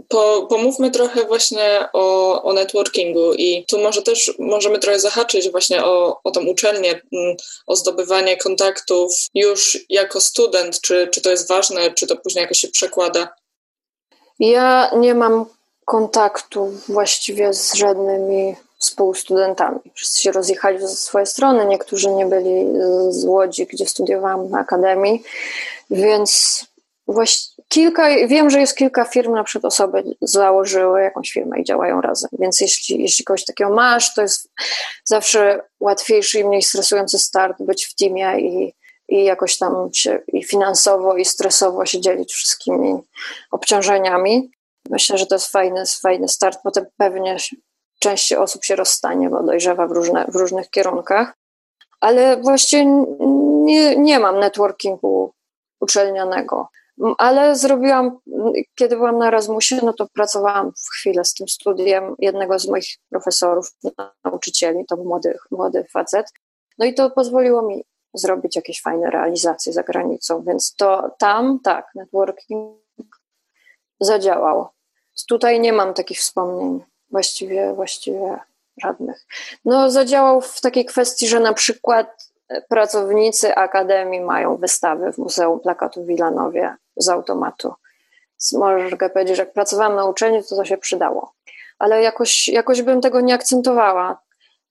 [0.09, 5.86] Po, pomówmy trochę właśnie o, o networkingu i tu może też możemy trochę zahaczyć właśnie
[5.86, 7.36] o, o tą uczelnię, mm,
[7.67, 12.57] o zdobywanie kontaktów już jako student, czy, czy to jest ważne, czy to później jakoś
[12.57, 13.36] się przekłada?
[14.39, 15.45] Ja nie mam
[15.86, 19.80] kontaktu właściwie z żadnymi współstudentami.
[19.94, 22.66] Wszyscy się rozjechali ze swojej strony, niektórzy nie byli
[23.10, 25.24] z Łodzi, gdzie studiowałam na akademii,
[25.90, 26.60] więc
[27.68, 32.30] kilka, wiem, że jest kilka firm, na przykład osoby założyły jakąś firmę i działają razem,
[32.40, 34.50] więc jeśli, jeśli kogoś takiego masz, to jest
[35.06, 38.74] zawsze łatwiejszy i mniej stresujący start być w teamie i,
[39.10, 42.98] i jakoś tam się i finansowo, i stresowo się dzielić wszystkimi
[43.52, 44.52] obciążeniami.
[44.90, 46.60] Myślę, że to jest fajny, fajny start.
[46.64, 47.38] Potem pewnie
[48.04, 51.34] część osób się rozstanie, bo dojrzewa w, różne, w różnych kierunkach.
[51.99, 52.86] Ale właściwie
[53.66, 55.34] nie, nie mam networkingu
[55.80, 56.70] uczelnianego.
[57.18, 58.20] Ale zrobiłam,
[58.76, 62.88] kiedy byłam na Erasmusie, no to pracowałam w chwilę z tym studiem jednego z moich
[63.10, 63.68] profesorów,
[64.24, 66.26] nauczycieli, to był młody, młody facet.
[66.78, 67.84] No i to pozwoliło mi
[68.14, 72.78] zrobić jakieś fajne realizacje za granicą, więc to tam, tak, networking
[73.99, 74.68] zadziałał.
[75.28, 76.84] Tutaj nie mam takich wspomnień,
[77.14, 78.39] właściwie, właściwie
[78.78, 79.26] żadnych.
[79.66, 82.30] No zadziałał w takiej kwestii, że na przykład
[82.70, 87.74] pracownicy Akademii mają wystawy w Muzeum Plakatu w Wilanowie z automatu.
[88.53, 91.34] Możesz powiedzieć, że jak pracowałam na uczelni, to to się przydało.
[91.80, 94.22] Ale jakoś, jakoś bym tego nie akcentowała.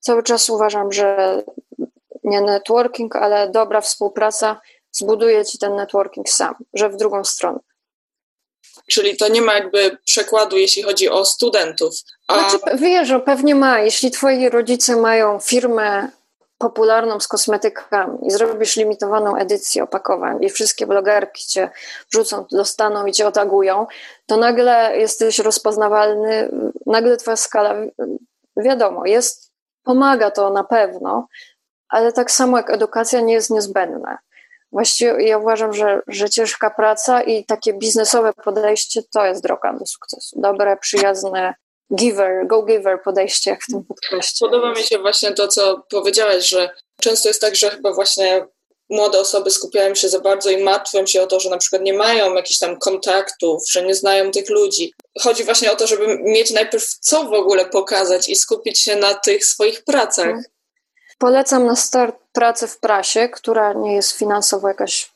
[0.01, 1.43] Cały czas uważam, że
[2.25, 4.61] nie networking, ale dobra współpraca
[4.93, 7.59] zbuduje ci ten networking sam, że w drugą stronę.
[8.91, 11.95] Czyli to nie ma jakby przekładu, jeśli chodzi o studentów.
[12.29, 12.51] A...
[12.51, 13.79] Znaczy, wiesz, że pewnie ma.
[13.79, 16.09] Jeśli twoi rodzice mają firmę
[16.63, 21.71] popularną z kosmetykami i zrobisz limitowaną edycję opakowań i wszystkie blogerki cię
[22.13, 23.87] wrzucą, dostaną i cię otagują,
[24.27, 26.51] to nagle jesteś rozpoznawalny,
[26.87, 27.75] nagle twoja skala,
[28.57, 29.53] wiadomo, jest,
[29.83, 31.27] pomaga to na pewno,
[31.89, 34.19] ale tak samo jak edukacja nie jest niezbędna.
[34.73, 39.87] Właściwie ja uważam, że, że ciężka praca i takie biznesowe podejście to jest droga do
[39.87, 40.41] sukcesu.
[40.41, 41.55] Dobre, przyjazne,
[41.95, 44.47] giver, go giver podejście jak w tym podcaście.
[44.47, 46.71] Podoba mi się właśnie to, co powiedziałeś, że
[47.01, 48.47] często jest tak, że chyba właśnie
[48.91, 51.95] młode osoby skupiają się za bardzo i martwią się o to, że na przykład nie
[51.95, 54.93] mają jakichś tam kontaktów, że nie znają tych ludzi.
[55.21, 59.15] Chodzi właśnie o to, żeby mieć najpierw co w ogóle pokazać i skupić się na
[59.15, 60.37] tych swoich pracach.
[61.19, 65.13] Polecam na start pracę w prasie, która nie jest finansowo jakaś,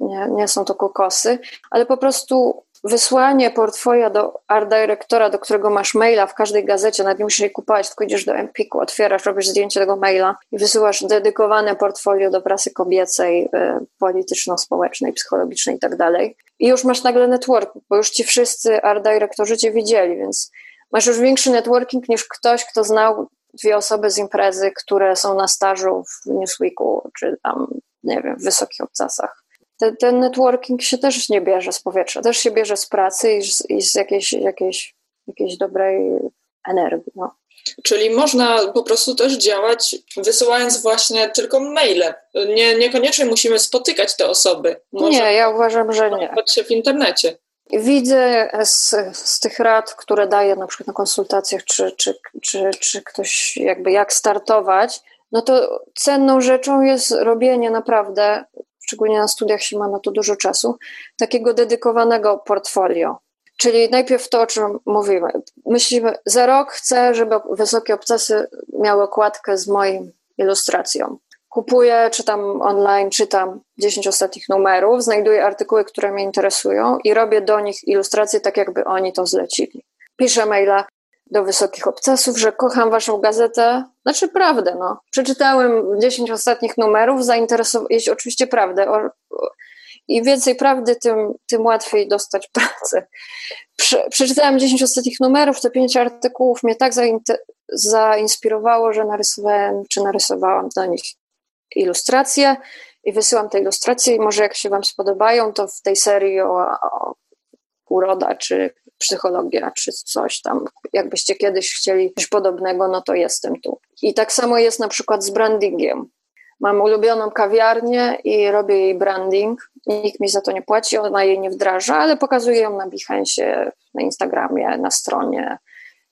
[0.00, 1.38] nie, nie są to kokosy,
[1.70, 7.02] ale po prostu wysłanie portfolio do art directora, do którego masz maila w każdej gazecie,
[7.02, 10.58] nawet nie musisz jej kupować, tylko idziesz do Empiku, otwierasz, robisz zdjęcie tego maila i
[10.58, 16.36] wysyłasz dedykowane portfolio do prasy kobiecej, y, polityczno-społecznej, psychologicznej i tak dalej.
[16.58, 20.50] I już masz nagle network, bo już ci wszyscy art directorzy cię widzieli, więc
[20.92, 23.28] masz już większy networking niż ktoś, kto znał
[23.62, 27.66] dwie osoby z imprezy, które są na stażu w Newsweeku, czy tam,
[28.02, 29.46] nie wiem, w wysokich obcasach
[29.78, 33.42] ten, ten networking się też nie bierze z powietrza, też się bierze z pracy i
[33.42, 34.94] z, i z jakiejś, jakiejś,
[35.26, 35.98] jakiejś dobrej
[36.68, 37.12] energii.
[37.14, 37.34] No.
[37.84, 42.14] Czyli można po prostu też działać wysyłając właśnie tylko maile.
[42.34, 44.76] Nie, niekoniecznie musimy spotykać te osoby.
[44.92, 46.30] Może nie, ja uważam, że nie.
[46.48, 47.38] się w internecie.
[47.72, 53.02] Widzę z, z tych rad, które daję na przykład na konsultacjach, czy, czy, czy, czy
[53.02, 55.00] ktoś jakby jak startować,
[55.32, 58.44] no to cenną rzeczą jest robienie naprawdę
[58.86, 60.78] szczególnie na studiach się ma na to dużo czasu,
[61.16, 63.18] takiego dedykowanego portfolio.
[63.56, 65.28] Czyli najpierw to, o czym mówimy.
[65.66, 68.48] Myślimy, za rok chcę, żeby wysokie obcasy
[68.78, 71.18] miały okładkę z moją ilustracją.
[71.56, 77.60] Kupuję, czytam online, czytam 10 ostatnich numerów, znajduję artykuły, które mnie interesują i robię do
[77.60, 79.84] nich ilustracje tak, jakby oni to zlecili.
[80.16, 80.86] Piszę maila
[81.30, 83.84] do wysokich obcasów, że kocham waszą gazetę.
[84.02, 85.00] Znaczy prawdę, no.
[85.10, 88.90] Przeczytałem 10 ostatnich numerów, zainteresowałem, jeśli oczywiście prawdę.
[88.90, 88.96] O,
[89.30, 89.48] o,
[90.08, 93.06] I więcej prawdy, tym, tym łatwiej dostać pracę.
[93.76, 96.92] Prze, przeczytałem 10 ostatnich numerów, te 5 artykułów mnie tak
[97.72, 101.02] zainspirowało, że narysowałem, czy narysowałam do nich
[101.76, 102.56] ilustracje
[103.04, 106.66] i wysyłam te ilustracje i może jak się wam spodobają, to w tej serii o,
[106.82, 107.14] o
[107.88, 110.64] uroda czy psychologia czy coś tam.
[110.92, 113.80] Jakbyście kiedyś chcieli coś podobnego, no to jestem tu.
[114.02, 116.08] I tak samo jest na przykład z brandingiem.
[116.60, 119.70] Mam ulubioną kawiarnię i robię jej branding.
[119.86, 123.72] Nikt mi za to nie płaci, ona jej nie wdraża, ale pokazuję ją na Behance,
[123.94, 125.58] na Instagramie, na stronie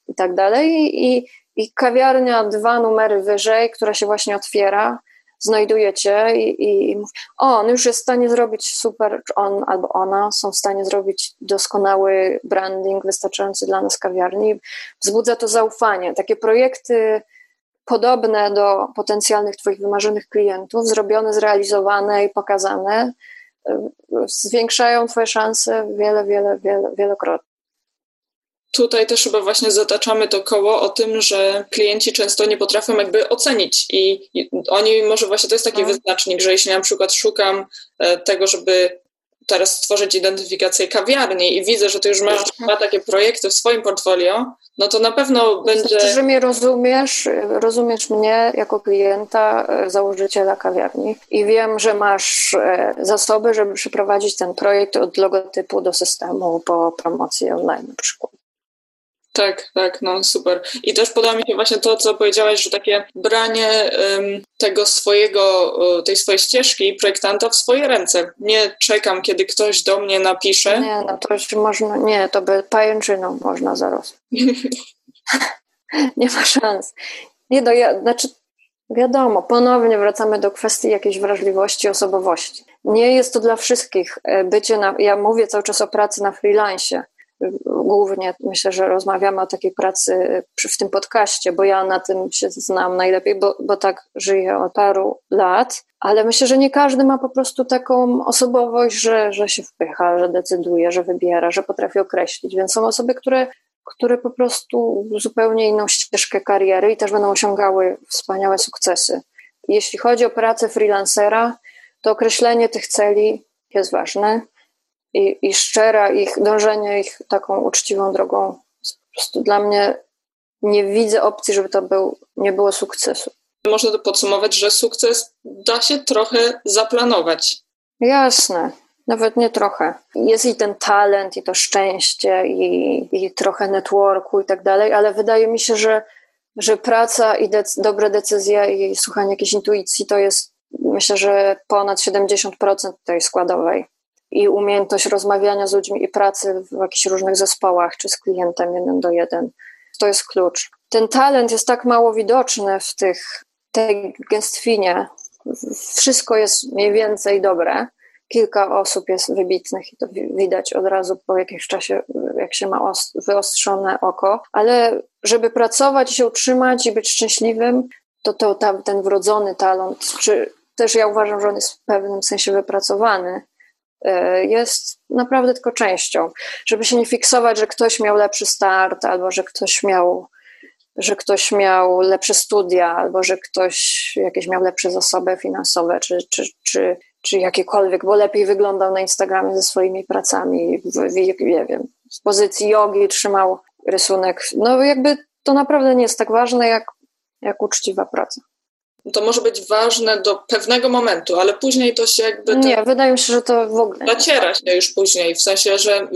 [0.08, 0.70] i tak dalej.
[1.04, 4.98] I, i kawiarnia dwa numery wyżej, która się właśnie otwiera,
[5.44, 10.32] znajdujecie i, i mówi, o, on już jest w stanie zrobić super, on albo ona
[10.32, 14.60] są w stanie zrobić doskonały branding wystarczający dla nas kawiarni.
[15.02, 16.14] Wzbudza to zaufanie.
[16.14, 17.22] Takie projekty
[17.84, 23.12] podobne do potencjalnych Twoich wymarzonych klientów, zrobione, zrealizowane i pokazane,
[23.68, 23.72] y,
[24.26, 27.53] zwiększają Twoje szanse wiele, wiele, wiele, wielokrotnie
[28.74, 33.28] tutaj też chyba właśnie zataczamy to koło o tym, że klienci często nie potrafią jakby
[33.28, 34.30] ocenić i,
[34.68, 35.88] oni, może właśnie to jest taki no.
[35.88, 37.66] wyznacznik, że jeśli na przykład szukam
[37.98, 39.00] e, tego, żeby
[39.46, 43.82] teraz stworzyć identyfikację kawiarni i widzę, że ty już masz dwa takie projekty w swoim
[43.82, 44.46] portfolio,
[44.78, 45.88] no to na pewno będzie...
[45.88, 52.54] Znaczy, że mnie rozumiesz, rozumiesz mnie jako klienta, e, założyciela kawiarni i wiem, że masz
[52.54, 58.43] e, zasoby, żeby przeprowadzić ten projekt od logotypu do systemu po promocji online na przykład.
[59.36, 60.62] Tak, tak, no super.
[60.82, 65.74] I też podoba mi się właśnie to, co powiedziałaś, że takie branie um, tego swojego,
[66.02, 68.32] tej swojej ścieżki projektanta w swoje ręce.
[68.38, 70.80] Nie czekam, kiedy ktoś do mnie napisze.
[70.80, 74.18] Nie, no to już można, nie, to by pajęczyną można zaraz.
[76.16, 76.94] nie ma szans.
[77.50, 78.28] Nie, no ja, znaczy
[78.90, 82.64] wiadomo, ponownie wracamy do kwestii jakiejś wrażliwości, osobowości.
[82.84, 86.32] Nie jest to dla wszystkich e, bycie na, ja mówię cały czas o pracy na
[86.32, 87.04] freelancie
[87.66, 92.50] głównie myślę, że rozmawiamy o takiej pracy w tym podcaście, bo ja na tym się
[92.50, 97.18] znam najlepiej, bo, bo tak żyję od paru lat, ale myślę, że nie każdy ma
[97.18, 102.56] po prostu taką osobowość, że, że się wpycha, że decyduje, że wybiera, że potrafi określić,
[102.56, 103.46] więc są osoby, które
[103.84, 109.20] które po prostu zupełnie inną ścieżkę kariery i też będą osiągały wspaniałe sukcesy.
[109.68, 111.58] Jeśli chodzi o pracę freelancera,
[112.02, 114.40] to określenie tych celi jest ważne
[115.14, 118.58] i, i szczera ich, dążenie ich taką uczciwą drogą.
[118.82, 119.96] Po prostu dla mnie
[120.62, 123.30] nie widzę opcji, żeby to był, nie było sukcesu.
[123.66, 127.62] Można to podsumować, że sukces da się trochę zaplanować.
[128.00, 128.70] Jasne,
[129.06, 129.94] nawet nie trochę.
[130.14, 135.14] Jest i ten talent, i to szczęście, i, i trochę networku i tak dalej, ale
[135.14, 136.02] wydaje mi się, że,
[136.56, 142.50] że praca i dobre decyzje i słuchanie jakiejś intuicji to jest, myślę, że ponad 70%
[143.04, 143.86] tej składowej
[144.34, 149.00] i umiejętność rozmawiania z ludźmi i pracy w jakichś różnych zespołach, czy z klientem jeden
[149.00, 149.50] do jeden.
[150.00, 150.70] To jest klucz.
[150.88, 155.08] Ten talent jest tak mało widoczny w tych, tej gęstwinie.
[155.96, 157.86] Wszystko jest mniej więcej dobre.
[158.28, 162.02] Kilka osób jest wybitnych i to widać od razu po jakimś czasie,
[162.38, 162.92] jak się ma
[163.26, 164.42] wyostrzone oko.
[164.52, 167.88] Ale żeby pracować, się utrzymać i być szczęśliwym,
[168.22, 168.54] to, to
[168.84, 173.42] ten wrodzony talent, czy też ja uważam, że on jest w pewnym sensie wypracowany,
[174.48, 176.30] jest naprawdę tylko częścią.
[176.66, 180.26] Żeby się nie fiksować, że ktoś miał lepszy start, albo że ktoś miał,
[180.96, 186.44] że ktoś miał lepsze studia, albo że ktoś jakieś miał lepsze zasoby finansowe, czy, czy,
[186.64, 191.82] czy, czy jakiekolwiek, bo lepiej wyglądał na Instagramie ze swoimi pracami, w, w, nie wiem,
[192.10, 194.42] z pozycji jogi trzymał rysunek.
[194.56, 196.84] No jakby to naprawdę nie jest tak ważne, jak,
[197.42, 198.40] jak uczciwa praca
[199.12, 202.56] to może być ważne do pewnego momentu, ale później to się jakby...
[202.56, 204.06] Nie, wydaje mi się, że to w ogóle...
[204.06, 206.08] Zaciera się już później, w sensie, że...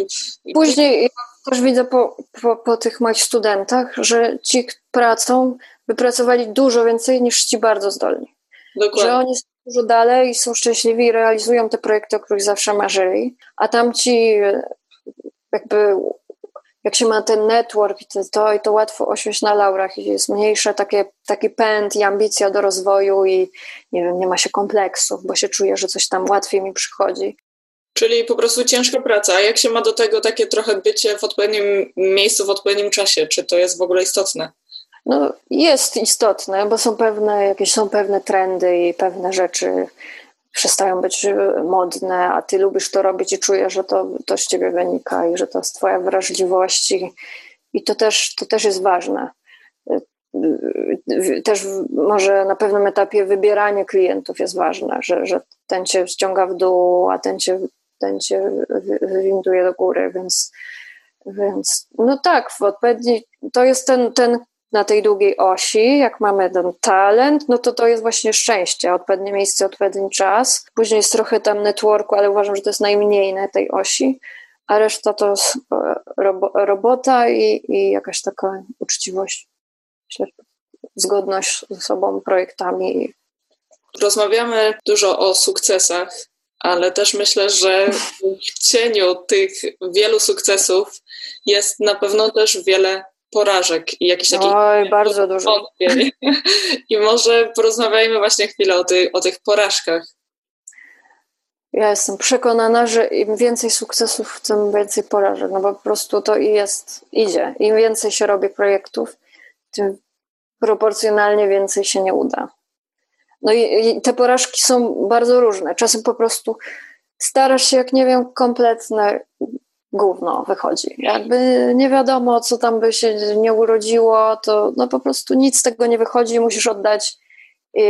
[0.54, 1.08] Później ja
[1.50, 5.58] też widzę po, po, po tych moich studentach, że ci pracą
[5.88, 8.34] wypracowali dużo więcej niż ci bardzo zdolni.
[8.76, 9.02] Dokładnie.
[9.02, 12.74] Że oni są dużo dalej i są szczęśliwi i realizują te projekty, o których zawsze
[12.74, 14.34] marzyli, a tamci
[15.52, 15.96] jakby
[16.88, 20.74] jak się ma ten network, to, to, to łatwo osiąść na laurach i jest mniejsze
[20.74, 23.50] takie, taki pęd i ambicja do rozwoju i
[23.92, 27.36] nie wiem, nie ma się kompleksów, bo się czuje, że coś tam łatwiej mi przychodzi.
[27.94, 29.34] Czyli po prostu ciężka praca.
[29.34, 33.26] A jak się ma do tego takie trochę bycie w odpowiednim miejscu, w odpowiednim czasie?
[33.26, 34.52] Czy to jest w ogóle istotne?
[35.08, 39.86] no, jest istotne, bo są pewne, jakieś są pewne trendy i pewne rzeczy
[40.58, 41.26] przestają być
[41.64, 45.36] modne, a ty lubisz to robić i czujesz, że to, to z ciebie wynika i
[45.36, 47.12] że to jest twoja wrażliwość i,
[47.72, 49.30] i to, też, to też jest ważne.
[51.44, 56.54] Też może na pewnym etapie wybieranie klientów jest ważne, że, że ten cię ściąga w
[56.54, 57.60] dół, a ten cię,
[57.98, 58.50] ten cię
[59.02, 60.52] wywinduje do góry, więc,
[61.26, 64.38] więc no tak, w odpowiedni, to jest ten, ten
[64.72, 69.32] na tej długiej osi, jak mamy ten talent, no to to jest właśnie szczęście, odpowiednie
[69.32, 70.66] miejsce, odpowiedni czas.
[70.74, 74.20] Później jest trochę tam networku, ale uważam, że to jest najmniej na tej osi,
[74.66, 75.34] a reszta to
[75.72, 79.48] e, robo, robota i, i jakaś taka uczciwość,
[80.10, 80.26] myślę,
[80.96, 83.14] zgodność ze sobą, projektami.
[84.00, 86.14] Rozmawiamy dużo o sukcesach,
[86.60, 87.90] ale też myślę, że
[88.54, 89.50] w cieniu tych
[89.94, 91.00] wielu sukcesów
[91.46, 95.70] jest na pewno też wiele porażek i jakichś takich Oj, bardzo dużo.
[96.90, 100.06] I może porozmawiajmy właśnie chwilę o, ty, o tych porażkach.
[101.72, 106.36] Ja jestem przekonana, że im więcej sukcesów, tym więcej porażek, no bo po prostu to
[106.36, 107.54] i jest, idzie.
[107.58, 109.16] Im więcej się robi projektów,
[109.70, 109.98] tym
[110.60, 112.48] proporcjonalnie więcej się nie uda.
[113.42, 115.74] No i, i te porażki są bardzo różne.
[115.74, 116.56] Czasem po prostu
[117.18, 119.20] starasz się, jak nie wiem, kompletne
[119.92, 120.94] gówno wychodzi.
[120.98, 125.62] Jakby nie wiadomo, co tam by się nie urodziło, to no po prostu nic z
[125.62, 127.16] tego nie wychodzi, musisz oddać
[127.74, 127.84] i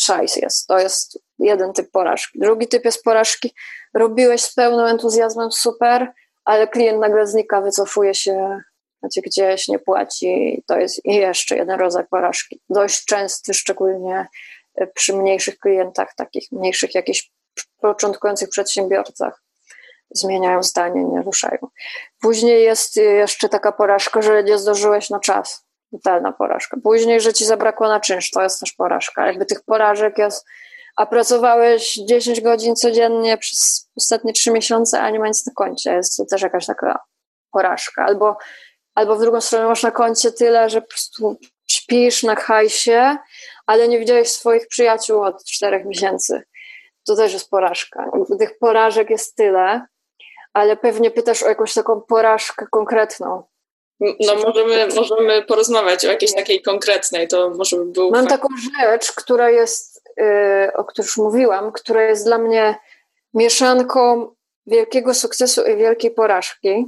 [0.00, 0.66] szajs jest.
[0.66, 2.38] To jest jeden typ porażki.
[2.38, 3.54] Drugi typ jest porażki,
[3.94, 6.12] robiłeś z pełnym entuzjazmem, super,
[6.44, 8.60] ale klient nagle znika, wycofuje się
[9.00, 10.62] znaczy gdzieś, nie płaci.
[10.66, 12.60] To jest jeszcze jeden rodzaj porażki.
[12.70, 14.26] Dość częsty, szczególnie
[14.94, 17.30] przy mniejszych klientach, takich mniejszych jakichś
[17.80, 19.42] początkujących przedsiębiorcach
[20.10, 21.58] zmieniają zdanie, nie ruszają.
[22.20, 25.66] Później jest jeszcze taka porażka, że nie zdążyłeś na czas.
[25.92, 26.76] Totalna porażka.
[26.82, 29.26] Później, że ci zabrakło na czynsz, to jest też porażka.
[29.26, 30.46] Jakby tych porażek jest,
[30.96, 35.92] a pracowałeś 10 godzin codziennie przez ostatnie 3 miesiące, a nie ma nic na koncie.
[35.92, 36.98] Jest to też jakaś taka
[37.52, 38.04] porażka.
[38.04, 38.36] Albo,
[38.94, 41.36] albo w drugą stronę masz na koncie tyle, że po prostu
[41.68, 43.16] śpisz na hajsie,
[43.66, 46.42] ale nie widziałeś swoich przyjaciół od 4 miesięcy.
[47.06, 48.10] To też jest porażka.
[48.38, 49.86] Tych porażek jest tyle,
[50.56, 53.42] ale pewnie pytasz o jakąś taką porażkę konkretną.
[54.00, 58.10] No możemy, możemy porozmawiać o jakiejś takiej konkretnej, to może by był...
[58.10, 58.48] Mam taką
[58.80, 62.74] rzecz, która jest, yy, o której już mówiłam, która jest dla mnie
[63.34, 64.28] mieszanką
[64.66, 66.86] wielkiego sukcesu i wielkiej porażki.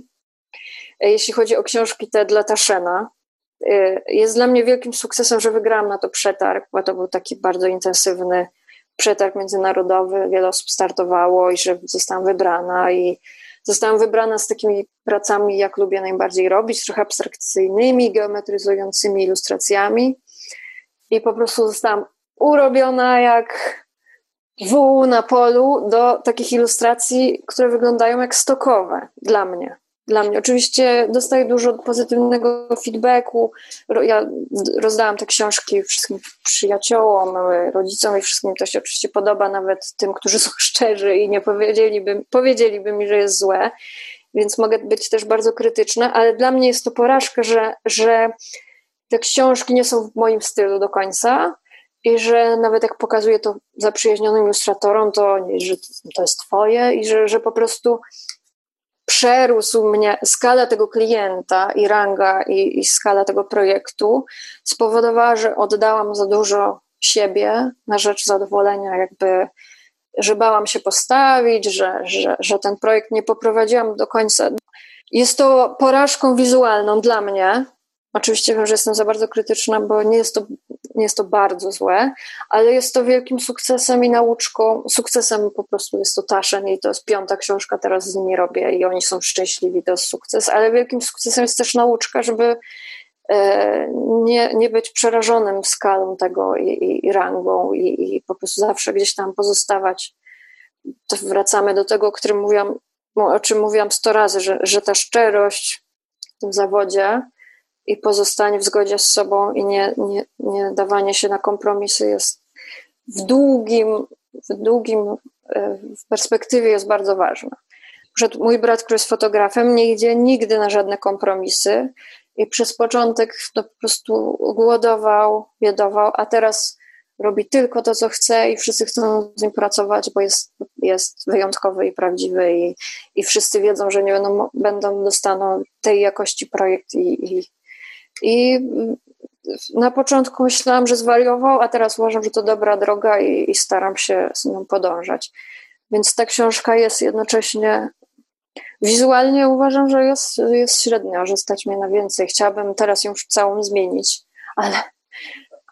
[1.01, 3.09] Jeśli chodzi o książki te dla Taszena,
[3.61, 7.37] yy, jest dla mnie wielkim sukcesem, że wygrałam na to przetarg, bo to był taki
[7.37, 8.47] bardzo intensywny
[8.97, 13.21] przetarg międzynarodowy, wiele osób startowało i że zostałam wybrana i
[13.69, 20.21] Zostałam wybrana z takimi pracami, jak lubię najbardziej robić, trochę abstrakcyjnymi, geometryzującymi ilustracjami.
[21.11, 22.05] I po prostu zostałam
[22.41, 23.55] urobiona jak
[24.67, 29.77] wół na polu do takich ilustracji, które wyglądają jak stokowe dla mnie
[30.09, 30.39] dla mnie.
[30.39, 33.53] Oczywiście dostaję dużo pozytywnego feedbacku.
[34.03, 34.27] Ja
[34.79, 37.37] rozdałam te książki wszystkim przyjaciołom,
[37.75, 42.25] rodzicom i wszystkim to się oczywiście podoba, nawet tym, którzy są szczerzy i nie powiedzieliby,
[42.31, 43.71] powiedzieliby mi, że jest złe,
[44.35, 48.31] więc mogę być też bardzo krytyczna, ale dla mnie jest to porażka, że, że
[49.09, 51.55] te książki nie są w moim stylu do końca
[52.05, 55.75] i że nawet jak pokazuję to zaprzyjaźnionym ilustratorom, to, że
[56.15, 58.01] to jest twoje i że, że po prostu
[59.09, 64.25] przerósł mnie skala tego klienta i ranga i, i skala tego projektu
[64.65, 69.49] spowodowała, że oddałam za dużo siebie na rzecz zadowolenia, jakby,
[70.19, 74.51] że bałam się postawić, że, że, że ten projekt nie poprowadziłam do końca.
[75.11, 77.65] Jest to porażką wizualną dla mnie,
[78.13, 80.47] Oczywiście wiem, że jestem za bardzo krytyczna, bo nie jest to,
[80.95, 82.13] jest to bardzo złe,
[82.51, 84.83] ale jest to wielkim sukcesem i nauczką.
[84.89, 88.73] Sukcesem po prostu jest to Taszen i to jest piąta książka, teraz z nimi robię
[88.73, 92.57] i oni są szczęśliwi, to jest sukces, ale wielkim sukcesem jest też nauczka, żeby
[93.29, 93.89] e,
[94.25, 98.93] nie, nie być przerażonym skalą tego i, i, i rangą i, i, po prostu zawsze
[98.93, 100.15] gdzieś tam pozostawać.
[101.09, 102.75] To wracamy do tego, o którym mówiłam,
[103.15, 105.85] o czym mówiłam sto razy, że, że ta szczerość
[106.37, 107.23] w tym zawodzie
[107.89, 112.43] i pozostanie w zgodzie z sobą i nie, nie, nie dawanie się na kompromisy jest
[113.17, 114.07] w długim,
[114.51, 115.17] w długim
[115.49, 117.51] e, w perspektywie jest bardzo ważne.
[118.39, 121.89] Mój brat, który jest fotografem, nie idzie nigdy na żadne kompromisy
[122.37, 126.79] i przez początek no, po prostu głodował, biedował, a teraz
[127.19, 130.53] robi tylko to, co chce i wszyscy chcą z nim pracować, bo jest,
[130.83, 132.75] jest wyjątkowy i prawdziwy i,
[133.15, 137.45] i wszyscy wiedzą, że nie będą, będą dostaną tej jakości projekt i, i,
[138.23, 138.61] i
[139.75, 143.97] na początku myślałam, że zwariował, a teraz uważam, że to dobra droga i, i staram
[143.97, 145.31] się z nią podążać.
[145.91, 147.89] Więc ta książka jest jednocześnie
[148.83, 152.27] wizualnie uważam, że jest, jest średnia, że stać mnie na więcej.
[152.27, 154.21] Chciałabym teraz ją już całą zmienić,
[154.57, 154.83] ale,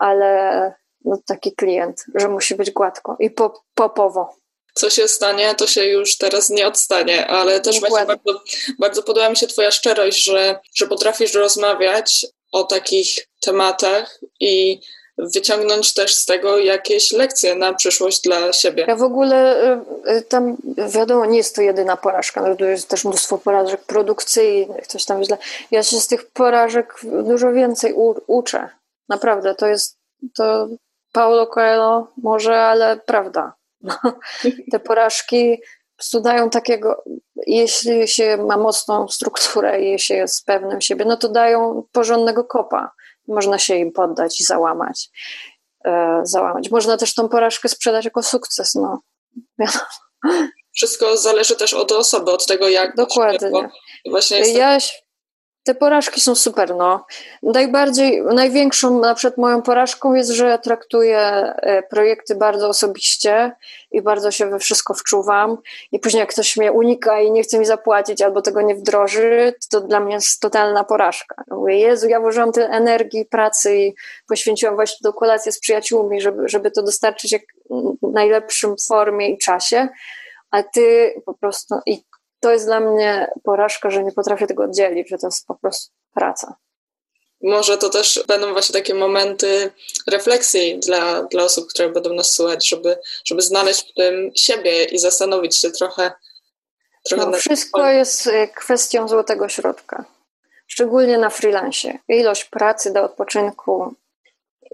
[0.01, 0.74] ale
[1.05, 4.36] no taki klient, że musi być gładko i pop, popowo
[4.77, 8.40] co się stanie, to się już teraz nie odstanie, ale też właśnie bardzo,
[8.78, 13.08] bardzo podoba mi się Twoja szczerość, że, że potrafisz rozmawiać o takich
[13.40, 14.80] tematach i
[15.18, 18.84] wyciągnąć też z tego jakieś lekcje na przyszłość dla siebie.
[18.88, 19.66] Ja w ogóle
[20.06, 20.56] y, y, tam,
[20.88, 25.38] wiadomo, nie jest to jedyna porażka, no, jest też mnóstwo porażek produkcyjnych, coś tam źle.
[25.70, 28.68] Ja się z tych porażek dużo więcej u, uczę.
[29.08, 29.96] Naprawdę, to jest,
[30.36, 30.68] to
[31.12, 33.54] Paulo Coelho może, ale prawda.
[34.72, 35.60] Te porażki
[36.20, 37.05] dają takiego,
[37.47, 42.93] jeśli się ma mocną strukturę i się jest pewnym siebie, no to dają porządnego kopa.
[43.28, 45.10] Można się im poddać i załamać.
[45.85, 46.70] E, załamać.
[46.70, 48.74] Można też tą porażkę sprzedać jako sukces.
[48.74, 49.01] No.
[50.74, 52.97] Wszystko zależy też od osoby, od tego, jak.
[52.97, 53.68] Dokładnie.
[54.10, 54.78] Właśnie jest ja,
[55.66, 57.06] te porażki są super, no.
[57.43, 63.52] Najbardziej, największą na przykład moją porażką jest, że traktuję e, projekty bardzo osobiście
[63.90, 65.59] i bardzo się we wszystko wczuwam
[65.93, 69.55] i później jak ktoś mnie unika i nie chce mi zapłacić albo tego nie wdroży,
[69.70, 71.44] to dla mnie jest totalna porażka.
[71.51, 73.94] Mówię, Jezu, ja włożyłam tyle energii, pracy i
[74.28, 77.43] poświęciłam właśnie do kolacji z przyjaciółmi, żeby, żeby to dostarczyć jak
[78.02, 79.88] najlepszym formie i czasie,
[80.51, 82.02] a ty po prostu, i
[82.40, 85.92] to jest dla mnie porażka, że nie potrafię tego oddzielić, że to jest po prostu
[86.14, 86.56] praca.
[87.42, 89.70] Może to też będą właśnie takie momenty
[90.06, 94.98] refleksji dla, dla osób, które będą nas słuchać, żeby, żeby znaleźć w tym siebie i
[94.98, 96.12] zastanowić się trochę.
[97.04, 100.04] trochę no, wszystko jest y, kwestią złotego środka.
[100.66, 101.98] Szczególnie na freelancie.
[102.08, 103.94] Ilość pracy do odpoczynku,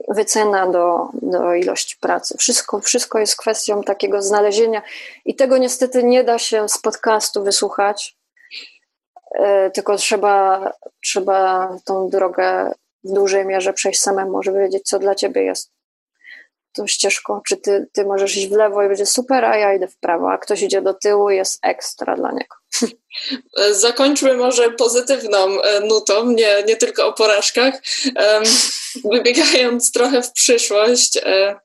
[0.08, 2.38] wycena do, do ilości pracy.
[2.38, 4.82] Wszystko, wszystko jest kwestią takiego znalezienia
[5.24, 8.16] i tego niestety nie da się z podcastu wysłuchać,
[9.34, 10.72] e, tylko trzeba,
[11.04, 12.72] trzeba tą drogę
[13.04, 15.71] w dużej mierze przejść samemu, żeby wiedzieć, co dla ciebie jest
[16.72, 17.40] tą ścieżką.
[17.48, 20.32] Czy ty, ty możesz iść w lewo i będzie super, a ja idę w prawo,
[20.32, 22.56] a ktoś idzie do tyłu i jest ekstra dla niego.
[23.70, 27.74] Zakończmy może pozytywną e, nutą, nie, nie tylko o porażkach.
[29.12, 31.60] Wybiegając trochę w przyszłość, e,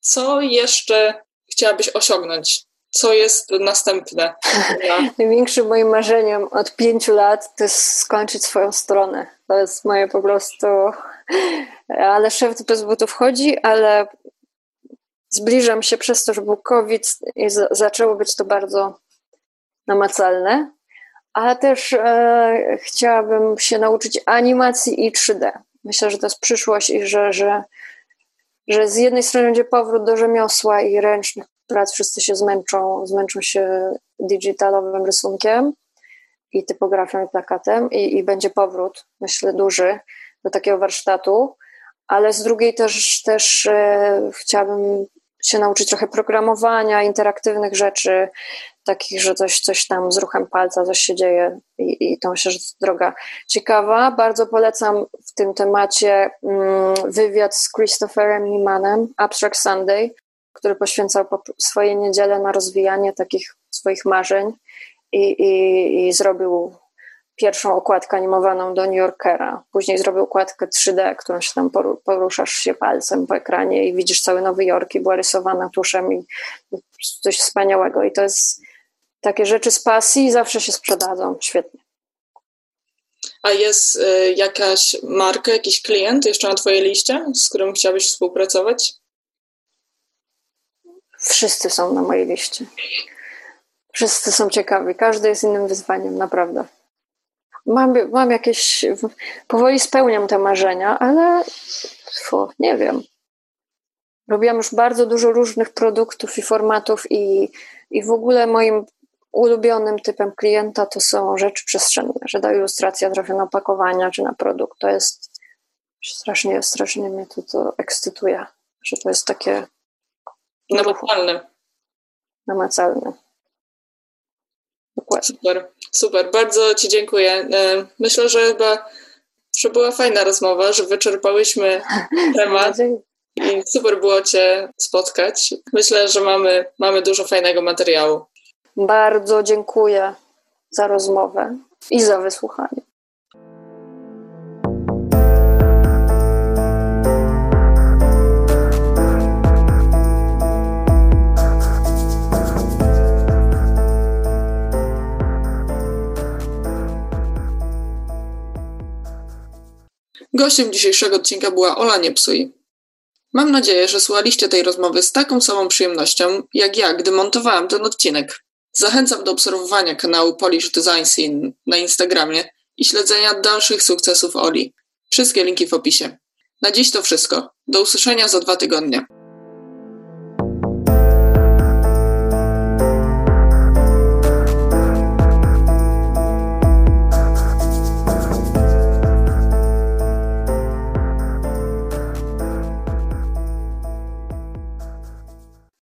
[0.00, 1.14] co jeszcze
[1.52, 2.70] chciałabyś osiągnąć?
[2.90, 4.34] Co jest następne?
[5.18, 9.26] Największym moim marzeniem od pięciu lat to jest skończyć swoją stronę.
[9.48, 10.66] To jest moje po prostu.
[11.98, 14.06] Ale szef bez butów chodzi, ale
[15.30, 18.98] zbliżam się przez to, że był COVID i zaczęło być to bardzo
[19.86, 20.72] namacalne,
[21.32, 25.50] ale też e, chciałabym się nauczyć animacji i 3D.
[25.84, 27.64] Myślę, że to jest przyszłość i że, że,
[28.68, 33.40] że z jednej strony będzie powrót do rzemiosła i ręcznych prac, wszyscy się zmęczą, zmęczą
[33.40, 35.72] się digitalowym rysunkiem
[36.52, 39.98] i typografią i plakatem i, i będzie powrót, myślę, duży
[40.44, 41.56] do takiego warsztatu,
[42.08, 45.06] ale z drugiej też, też e, chciałabym
[45.42, 48.28] się nauczyć trochę programowania, interaktywnych rzeczy,
[48.84, 52.52] takich, że coś, coś tam z ruchem palca coś się dzieje i, i to myślę,
[52.52, 53.14] że to droga
[53.46, 54.10] ciekawa.
[54.10, 60.10] Bardzo polecam w tym temacie mm, wywiad z Christopherem Niemanem, Abstract Sunday,
[60.52, 61.24] który poświęcał
[61.58, 64.52] swoje niedziele na rozwijanie takich swoich marzeń
[65.12, 66.74] i, i, i zrobił
[67.40, 69.62] pierwszą okładkę animowaną do New Yorkera.
[69.72, 71.70] Później zrobił okładkę 3D, którą się tam
[72.04, 76.26] poruszasz się palcem po ekranie i widzisz cały Nowy Jork i była rysowana tuszem i
[77.22, 78.02] coś wspaniałego.
[78.02, 78.60] I to jest
[79.20, 81.80] takie rzeczy z pasji zawsze się sprzedadzą świetnie.
[83.42, 88.94] A jest y, jakaś marka, jakiś klient jeszcze na Twojej liście, z którym chciałabyś współpracować?
[91.18, 92.64] Wszyscy są na mojej liście.
[93.92, 94.94] Wszyscy są ciekawi.
[94.94, 96.64] Każdy jest innym wyzwaniem, naprawdę.
[97.70, 98.84] Mam, mam jakieś.
[99.48, 101.44] Powoli spełniam te marzenia, ale
[102.24, 103.02] fu, nie wiem.
[104.28, 107.52] Robiłam już bardzo dużo różnych produktów i formatów, i,
[107.90, 108.86] i w ogóle moim
[109.32, 114.32] ulubionym typem klienta to są rzeczy przestrzenne, że da ilustracja trafia na opakowania czy na
[114.34, 114.78] produkt.
[114.78, 115.30] To jest
[116.04, 118.46] strasznie, strasznie mnie to, to ekscytuje,
[118.84, 119.66] że to jest takie
[120.70, 121.46] namacalne.
[122.46, 123.12] Namacalne.
[124.96, 125.36] Dokładnie.
[125.36, 126.30] Super, super.
[126.30, 127.32] Bardzo Ci dziękuję.
[127.32, 128.90] E, myślę, że chyba
[129.58, 131.82] że była fajna rozmowa, że wyczerpałyśmy
[132.36, 132.76] temat.
[133.36, 135.54] I super było Cię spotkać.
[135.72, 138.24] Myślę, że mamy, mamy dużo fajnego materiału.
[138.76, 140.14] Bardzo dziękuję
[140.70, 141.56] za rozmowę
[141.90, 142.82] i za wysłuchanie.
[160.40, 162.52] Gościem dzisiejszego odcinka była Ola Niepsuj.
[163.34, 167.86] Mam nadzieję, że słuchaliście tej rozmowy z taką samą przyjemnością, jak ja, gdy montowałam ten
[167.86, 168.44] odcinek.
[168.72, 172.44] Zachęcam do obserwowania kanału Polish Design Scene na Instagramie
[172.76, 174.74] i śledzenia dalszych sukcesów Oli.
[175.10, 176.18] Wszystkie linki w opisie.
[176.62, 177.50] Na dziś to wszystko.
[177.66, 179.06] Do usłyszenia za dwa tygodnie.